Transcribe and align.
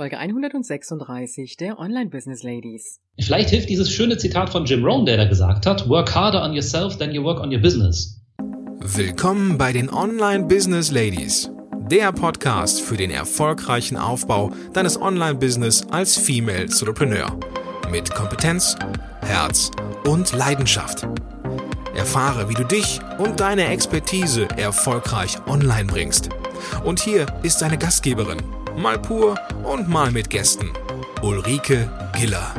Folge 0.00 0.16
136 0.16 1.56
der 1.56 1.80
Online 1.80 2.08
Business 2.08 2.44
Ladies. 2.44 3.00
Vielleicht 3.18 3.50
hilft 3.50 3.68
dieses 3.68 3.90
schöne 3.90 4.16
Zitat 4.16 4.48
von 4.48 4.64
Jim 4.64 4.84
Rohn, 4.84 5.04
der 5.04 5.16
da 5.16 5.24
gesagt 5.24 5.66
hat, 5.66 5.88
work 5.88 6.14
harder 6.14 6.44
on 6.44 6.52
yourself 6.52 6.96
than 6.98 7.10
you 7.10 7.24
work 7.24 7.40
on 7.40 7.52
your 7.52 7.58
business. 7.58 8.20
Willkommen 8.78 9.58
bei 9.58 9.72
den 9.72 9.90
Online 9.92 10.44
Business 10.44 10.92
Ladies, 10.92 11.50
der 11.90 12.12
Podcast 12.12 12.80
für 12.80 12.96
den 12.96 13.10
erfolgreichen 13.10 13.96
Aufbau 13.96 14.52
deines 14.72 15.02
Online-Business 15.02 15.84
als 15.90 16.16
Female 16.16 16.60
Entrepreneur. 16.60 17.36
Mit 17.90 18.08
Kompetenz, 18.14 18.76
Herz 19.22 19.72
und 20.04 20.32
Leidenschaft. 20.32 21.08
Erfahre, 21.96 22.48
wie 22.48 22.54
du 22.54 22.62
dich 22.62 23.00
und 23.18 23.40
deine 23.40 23.66
Expertise 23.66 24.46
erfolgreich 24.56 25.44
online 25.48 25.86
bringst. 25.86 26.28
Und 26.84 27.00
hier 27.00 27.26
ist 27.42 27.60
deine 27.62 27.78
Gastgeberin, 27.78 28.38
mal 28.78 28.98
pur 28.98 29.36
und 29.64 29.88
mal 29.88 30.12
mit 30.12 30.30
Gästen. 30.30 30.70
Ulrike 31.22 31.90
Giller. 32.16 32.54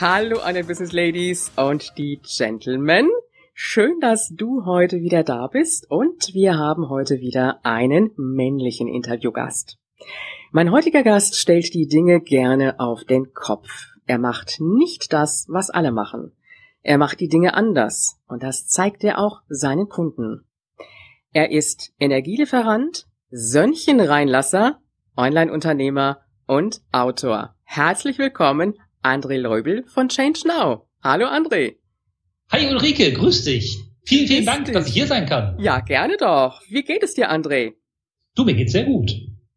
Hallo 0.00 0.38
den 0.54 0.66
Business 0.66 0.92
Ladies 0.92 1.52
und 1.56 1.92
die 1.96 2.20
Gentlemen. 2.22 3.08
Schön, 3.54 4.00
dass 4.00 4.30
du 4.34 4.64
heute 4.64 5.00
wieder 5.00 5.22
da 5.22 5.46
bist 5.46 5.88
und 5.90 6.32
wir 6.32 6.56
haben 6.58 6.88
heute 6.88 7.20
wieder 7.20 7.60
einen 7.64 8.10
männlichen 8.16 8.88
Interviewgast. 8.88 9.78
Mein 10.50 10.70
heutiger 10.70 11.02
Gast 11.02 11.36
stellt 11.36 11.72
die 11.74 11.86
Dinge 11.86 12.20
gerne 12.20 12.78
auf 12.78 13.04
den 13.04 13.32
Kopf. 13.32 13.68
Er 14.06 14.18
macht 14.18 14.60
nicht 14.60 15.12
das, 15.12 15.46
was 15.48 15.70
alle 15.70 15.92
machen. 15.92 16.32
Er 16.82 16.98
macht 16.98 17.20
die 17.20 17.28
Dinge 17.28 17.54
anders 17.54 18.18
und 18.26 18.42
das 18.42 18.66
zeigt 18.66 19.04
er 19.04 19.18
auch 19.18 19.40
seinen 19.48 19.88
Kunden. 19.88 20.44
Er 21.32 21.50
ist 21.50 21.92
Energielieferant, 21.98 23.06
Sönchenreinlasser, 23.30 24.80
Online-Unternehmer 25.16 26.20
und 26.46 26.82
Autor. 26.92 27.54
Herzlich 27.64 28.18
willkommen, 28.18 28.74
André 29.02 29.38
Leubel 29.38 29.84
von 29.86 30.08
Change 30.08 30.40
Now. 30.46 30.86
Hallo 31.02 31.26
André. 31.26 31.76
Hi 32.50 32.68
Ulrike, 32.68 33.12
grüß 33.12 33.44
dich. 33.44 33.78
Vielen, 34.04 34.26
vielen 34.26 34.44
Grüß 34.44 34.46
Dank, 34.46 34.64
dich. 34.66 34.74
dass 34.74 34.88
ich 34.88 34.92
hier 34.92 35.06
sein 35.06 35.26
kann. 35.26 35.56
Ja, 35.58 35.80
gerne 35.80 36.16
doch. 36.18 36.60
Wie 36.68 36.82
geht 36.82 37.02
es 37.02 37.14
dir, 37.14 37.30
André? 37.32 37.74
Du, 38.34 38.44
mir 38.44 38.54
geht's 38.54 38.72
sehr 38.72 38.84
gut. 38.84 39.12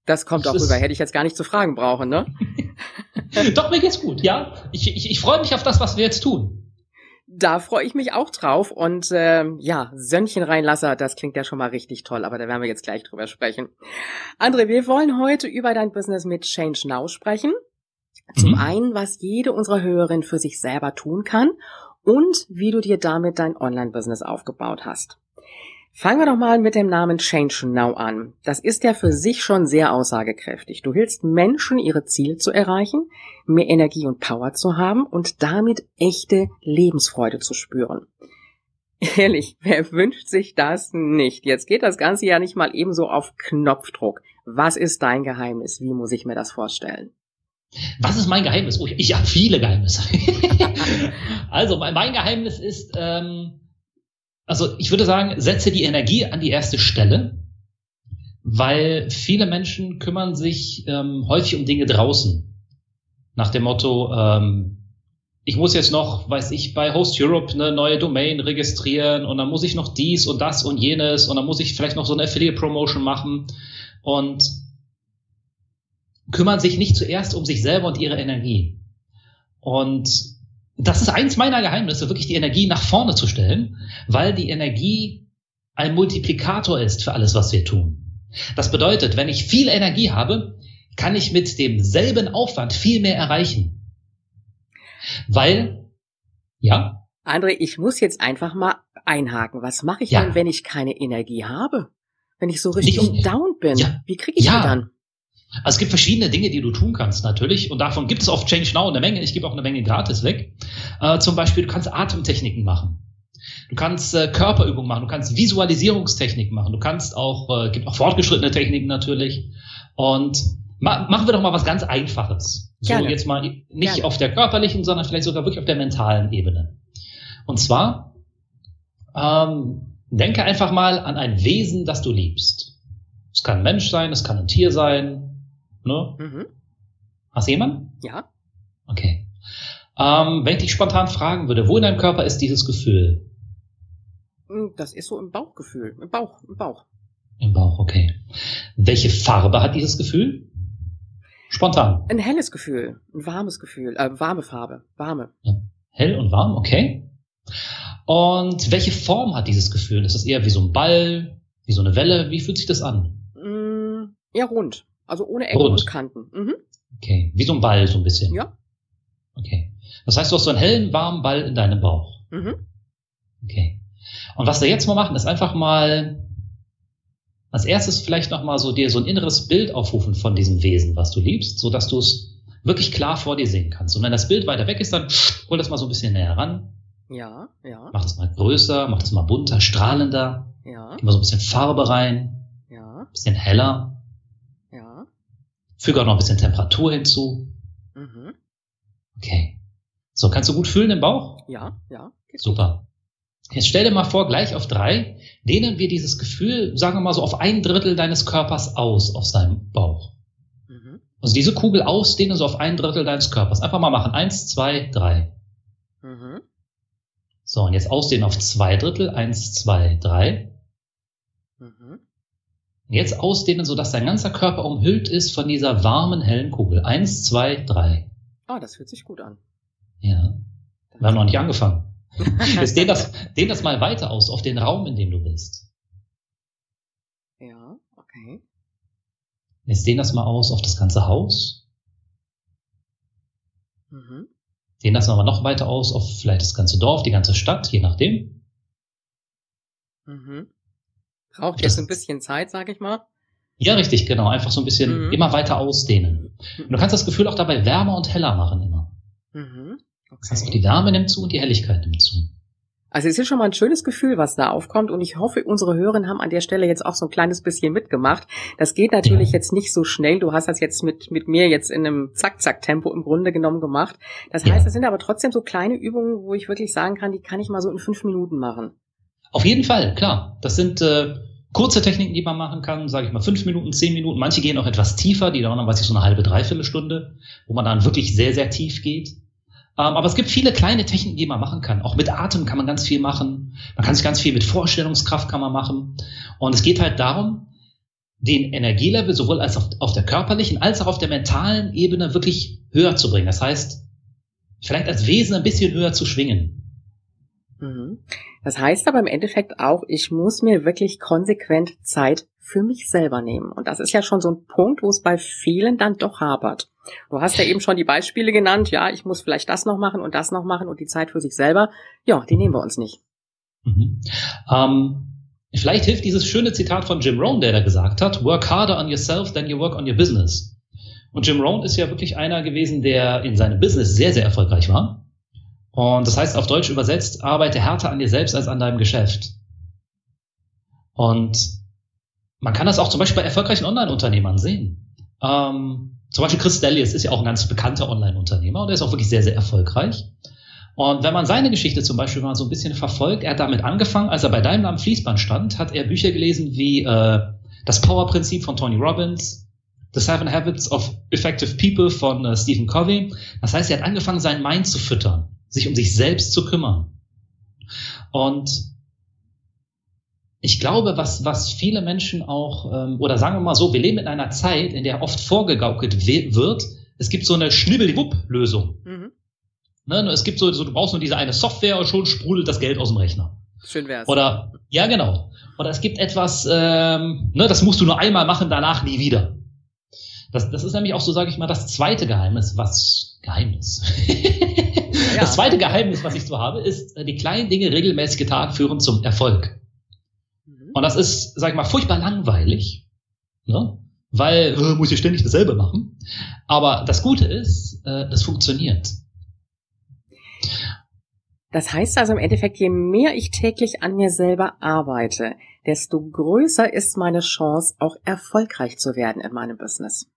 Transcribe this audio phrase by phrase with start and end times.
[0.05, 2.27] Das kommt Das auch rüber, hätte ich jetzt gar nicht zu fragen brauchen, ne?
[3.55, 4.53] Doch, mir geht's gut, ja.
[4.71, 6.61] Ich, ich, ich freue mich auf das, was wir jetzt tun.
[7.27, 11.69] Da freue ich mich auch drauf und ähm, ja, Sönchenreinlasser, das klingt ja schon mal
[11.69, 13.69] richtig toll, aber da werden wir jetzt gleich drüber sprechen.
[14.39, 17.53] André, wir wollen heute über dein Business mit Change Now sprechen.
[18.35, 18.57] Zum Mhm.
[18.57, 21.51] einen, was jede unserer Hörerinnen für sich selber tun kann
[22.03, 25.17] und wie du dir damit dein Online-Business aufgebaut hast.
[25.97, 28.33] Fangen wir doch mal mit dem Namen Change Now an.
[28.43, 30.81] Das ist ja für sich schon sehr aussagekräftig.
[30.81, 33.09] Du hilfst Menschen, ihre Ziele zu erreichen,
[33.45, 38.07] mehr Energie und Power zu haben und damit echte Lebensfreude zu spüren.
[39.15, 41.45] Ehrlich, wer wünscht sich das nicht?
[41.45, 44.21] Jetzt geht das Ganze ja nicht mal ebenso auf Knopfdruck.
[44.43, 45.79] Was ist dein Geheimnis?
[45.79, 47.11] Wie muss ich mir das vorstellen?
[48.01, 48.81] Was ist mein Geheimnis?
[48.81, 50.03] Oh, ich, ich habe viele Geheimnisse.
[51.49, 53.61] also, mein, Geheimnis ist, ähm,
[54.45, 57.43] also ich würde sagen, setze die Energie an die erste Stelle,
[58.43, 62.53] weil viele Menschen kümmern sich ähm, häufig um Dinge draußen.
[63.33, 64.77] Nach dem Motto, ähm,
[65.43, 69.49] ich muss jetzt noch, weiß ich, bei Host Europe eine neue Domain registrieren und dann
[69.49, 72.13] muss ich noch dies und das und jenes und dann muss ich vielleicht noch so
[72.13, 73.47] eine Affiliate Promotion machen
[74.01, 74.43] und
[76.31, 78.79] kümmern sich nicht zuerst um sich selber und ihre Energie.
[79.59, 80.34] Und
[80.77, 83.77] das ist eins meiner Geheimnisse, wirklich die Energie nach vorne zu stellen,
[84.07, 85.27] weil die Energie
[85.73, 88.21] ein Multiplikator ist für alles, was wir tun.
[88.55, 90.59] Das bedeutet, wenn ich viel Energie habe,
[90.97, 93.81] kann ich mit demselben Aufwand viel mehr erreichen.
[95.27, 95.89] Weil,
[96.59, 99.61] ja, André, ich muss jetzt einfach mal einhaken.
[99.61, 100.23] Was mache ich Ja.
[100.23, 101.89] denn, wenn ich keine Energie habe?
[102.37, 103.77] Wenn ich so richtig Nicht down bin?
[103.77, 104.01] Ja.
[104.05, 104.57] Wie kriege ich Ja.
[104.61, 104.89] die dann?
[105.63, 108.45] Also es gibt verschiedene Dinge, die du tun kannst natürlich und davon gibt es auf
[108.45, 109.21] Change Now eine Menge.
[109.21, 110.53] Ich gebe auch eine Menge gratis weg.
[111.01, 112.99] Äh, zum Beispiel, du kannst Atemtechniken machen.
[113.69, 117.95] Du kannst äh, Körperübungen machen, du kannst Visualisierungstechniken machen, du kannst auch, äh, gibt auch
[117.95, 119.49] fortgeschrittene Techniken natürlich.
[119.95, 120.41] Und
[120.79, 122.73] ma machen wir doch mal was ganz Einfaches.
[122.81, 123.09] So Gerne.
[123.09, 124.03] jetzt mal nicht Gerne.
[124.03, 126.75] auf der körperlichen, sondern vielleicht sogar wirklich auf der mentalen Ebene.
[127.45, 128.15] Und zwar,
[129.15, 132.77] ähm, denke einfach mal an ein Wesen, das du liebst.
[133.33, 135.34] Es kann ein Mensch sein, es kann ein Tier sein,
[135.85, 136.15] Ne?
[136.19, 136.45] Mhm.
[137.31, 137.97] Hast du jemanden?
[138.03, 138.29] Ja.
[138.87, 139.27] Okay.
[139.97, 143.29] Ähm, wenn ich dich spontan fragen würde, wo in deinem Körper ist dieses Gefühl?
[144.49, 145.95] Hm, Das ist so im Bauchgefühl.
[146.01, 146.85] Im Bauch, im Bauch.
[147.39, 148.13] Im Bauch, okay.
[148.75, 150.49] Welche Farbe hat dieses Gefühl?
[151.49, 152.05] Spontan.
[152.09, 152.99] Ein helles Gefühl.
[153.13, 153.95] Ein warmes Gefühl.
[153.97, 154.83] Äh, warme Farbe.
[154.97, 155.29] Warme.
[155.91, 157.09] Hell und warm, okay.
[158.05, 160.03] Und welche Form hat dieses Gefühl?
[160.05, 162.29] Ist das eher wie so ein Ball, wie so eine Welle?
[162.31, 163.19] Wie fühlt sich das an?
[163.35, 164.85] Mm, ja, rund.
[165.07, 165.79] Also ohne Ecken Rund.
[165.79, 166.29] und Kanten.
[166.33, 166.55] Mhm.
[166.97, 168.33] Okay, wie so ein Ball so ein bisschen.
[168.33, 168.57] Ja.
[169.35, 169.71] Okay.
[170.05, 172.21] Das heißt, du hast so einen hellen, warmen Ball in deinem Bauch.
[172.31, 172.55] Mhm.
[173.43, 173.81] Okay.
[174.35, 176.21] Und was wir jetzt mal machen, ist einfach mal
[177.51, 180.95] als erstes vielleicht noch mal so dir so ein inneres Bild aufrufen von diesem Wesen,
[180.95, 183.95] was du liebst, so dass du es wirklich klar vor dir sehen kannst.
[183.95, 185.07] Und wenn das Bild weiter weg ist, dann
[185.49, 186.73] hol das mal so ein bisschen näher ran,
[187.09, 191.19] Ja, ja, mach das mal größer, mach das mal bunter, strahlender, ja, gib mal so
[191.19, 193.94] ein bisschen Farbe rein, ja, ein bisschen heller.
[195.77, 197.47] Füge auch noch ein bisschen Temperatur hinzu.
[197.93, 198.33] Mhm.
[199.17, 199.59] Okay.
[200.13, 201.47] So, kannst du gut fühlen im Bauch?
[201.47, 202.11] Ja, ja.
[202.35, 202.87] Super.
[203.51, 207.13] Jetzt stell dir mal vor, gleich auf drei dehnen wir dieses Gefühl, sagen wir mal
[207.13, 210.13] so, auf ein Drittel deines Körpers aus, aus deinem Bauch.
[210.67, 211.01] Mhm.
[211.21, 213.61] Also diese Kugel ausdehnen so auf ein Drittel deines Körpers.
[213.61, 214.13] Einfach mal machen.
[214.13, 215.33] Eins, zwei, drei.
[216.01, 216.41] Mhm.
[217.43, 219.11] So, und jetzt ausdehnen auf zwei Drittel.
[219.11, 220.54] Eins, zwei, drei.
[222.87, 226.83] Jetzt ausdehnen, sodass dein ganzer Körper umhüllt ist von dieser warmen, hellen Kugel.
[226.83, 228.11] Eins, zwei, drei.
[228.47, 229.37] Ah, oh, das fühlt sich gut an.
[229.99, 230.37] Ja.
[230.99, 231.83] Wir haben noch nicht angefangen.
[232.55, 235.71] Jetzt dehn das, dehn das mal weiter aus, auf den Raum, in dem du bist.
[237.39, 238.41] Ja, okay.
[239.65, 241.67] Jetzt dehn das mal aus auf das ganze Haus.
[243.89, 244.27] Mhm.
[244.83, 247.81] Dehn das mal noch weiter aus auf vielleicht das ganze Dorf, die ganze Stadt, je
[247.81, 248.43] nachdem.
[250.05, 250.47] Mhm.
[251.37, 253.01] Braucht jetzt ein bisschen Zeit, sag ich mal.
[253.57, 254.27] Ja, richtig, genau.
[254.27, 255.13] Einfach so ein bisschen mhm.
[255.13, 256.37] immer weiter ausdehnen.
[256.57, 258.91] Und du kannst das Gefühl auch dabei wärmer und heller machen immer.
[259.33, 259.77] Mhm.
[260.09, 260.19] Okay.
[260.21, 262.17] Das heißt, auch die Wärme nimmt zu und die Helligkeit nimmt zu.
[262.89, 265.75] Also es ist schon mal ein schönes Gefühl, was da aufkommt und ich hoffe, unsere
[265.75, 268.25] Hörerinnen haben an der Stelle jetzt auch so ein kleines bisschen mitgemacht.
[268.57, 269.33] Das geht natürlich ja.
[269.33, 270.19] jetzt nicht so schnell.
[270.19, 273.99] Du hast das jetzt mit, mit mir jetzt in einem Zack-Zack-Tempo im Grunde genommen gemacht.
[274.31, 277.19] Das heißt, es sind aber trotzdem so kleine Übungen, wo ich wirklich sagen kann, die
[277.19, 278.79] kann ich mal so in fünf Minuten machen.
[279.35, 280.37] Auf jeden Fall, klar.
[280.39, 281.15] Das sind äh,
[281.51, 284.17] kurze Techniken, die man machen kann, sage ich mal fünf Minuten, zehn Minuten.
[284.17, 287.17] Manche gehen auch etwas tiefer, die dauern dann, weiß ich, so eine halbe, dreiviertel Stunde,
[287.45, 289.09] wo man dann wirklich sehr, sehr tief geht.
[289.09, 291.81] Ähm, aber es gibt viele kleine Techniken, die man machen kann.
[291.81, 293.57] Auch mit Atem kann man ganz viel machen.
[293.75, 295.97] Man kann sich ganz viel mit Vorstellungskraft kann man machen.
[296.39, 297.47] Und es geht halt darum,
[298.19, 302.61] den Energielevel sowohl als auf, auf der körperlichen als auch auf der mentalen Ebene wirklich
[302.71, 303.25] höher zu bringen.
[303.25, 303.83] Das heißt,
[304.61, 306.85] vielleicht als Wesen ein bisschen höher zu schwingen.
[307.59, 307.97] Mhm.
[308.45, 313.23] Das heißt aber im Endeffekt auch, ich muss mir wirklich konsequent Zeit für mich selber
[313.23, 313.51] nehmen.
[313.51, 316.69] Und das ist ja schon so ein Punkt, wo es bei vielen dann doch hapert.
[317.09, 319.99] Du hast ja eben schon die Beispiele genannt, ja, ich muss vielleicht das noch machen
[319.99, 321.71] und das noch machen und die Zeit für sich selber,
[322.05, 322.99] ja, die nehmen wir uns nicht.
[323.63, 324.01] Mhm.
[324.53, 325.07] Ähm,
[325.55, 328.89] vielleicht hilft dieses schöne Zitat von Jim Rohn, der da gesagt hat, work harder on
[328.89, 330.55] yourself than you work on your business.
[331.11, 334.69] Und Jim Rohn ist ja wirklich einer gewesen, der in seinem Business sehr, sehr erfolgreich
[334.69, 335.04] war.
[335.75, 339.31] Und das heißt auf Deutsch übersetzt, arbeite härter an dir selbst als an deinem Geschäft.
[340.93, 341.37] Und
[342.39, 344.95] man kann das auch zum Beispiel bei erfolgreichen Online-Unternehmern sehen.
[345.21, 348.81] Ähm, zum Beispiel Chris Delius ist ja auch ein ganz bekannter Online-Unternehmer und er ist
[348.81, 350.05] auch wirklich sehr, sehr erfolgreich.
[350.75, 353.63] Und wenn man seine Geschichte zum Beispiel mal so ein bisschen verfolgt, er hat damit
[353.63, 357.19] angefangen, als er bei Daimler am Fließband stand, hat er Bücher gelesen wie äh,
[357.65, 359.47] das Power-Prinzip von Tony Robbins,
[359.93, 363.13] The Seven Habits of Effective People von äh, Stephen Covey.
[363.41, 366.91] Das heißt, er hat angefangen, seinen Mind zu füttern, sich um sich selbst zu kümmern.
[368.11, 368.49] Und
[370.39, 373.97] ich glaube, was, was viele Menschen auch, ähm, oder sagen wir mal so, wir leben
[373.97, 376.63] in einer Zeit, in der oft vorgegaukelt wird,
[376.97, 378.77] es gibt so eine Schnibbel-Wupp-Lösung.
[378.83, 379.11] Mhm.
[379.87, 382.59] Ne, es gibt so, so, du brauchst nur diese eine Software und schon sprudelt das
[382.59, 383.37] Geld aus dem Rechner.
[383.63, 384.07] Schön wär's.
[384.07, 385.31] Oder, ja, genau.
[385.57, 389.35] Oder es gibt etwas, ähm, ne, das musst du nur einmal machen, danach nie wieder.
[390.31, 393.83] Das, das ist nämlich auch so, sage ich mal, das zweite Geheimnis, was Geheimnis.
[395.15, 395.21] ja.
[395.21, 398.79] Das zweite Geheimnis, was ich so habe, ist, äh, die kleinen Dinge regelmäßig getan führen
[398.79, 399.59] zum Erfolg.
[400.73, 402.85] Und das ist, sag ich mal, furchtbar langweilig,
[403.45, 403.77] ne?
[404.11, 405.97] weil äh, muss ich ständig dasselbe machen.
[406.47, 408.89] Aber das Gute ist, äh, das funktioniert.
[411.51, 415.35] Das heißt also im Endeffekt, je mehr ich täglich an mir selber arbeite,
[415.65, 420.07] desto größer ist meine Chance, auch erfolgreich zu werden in meinem Business.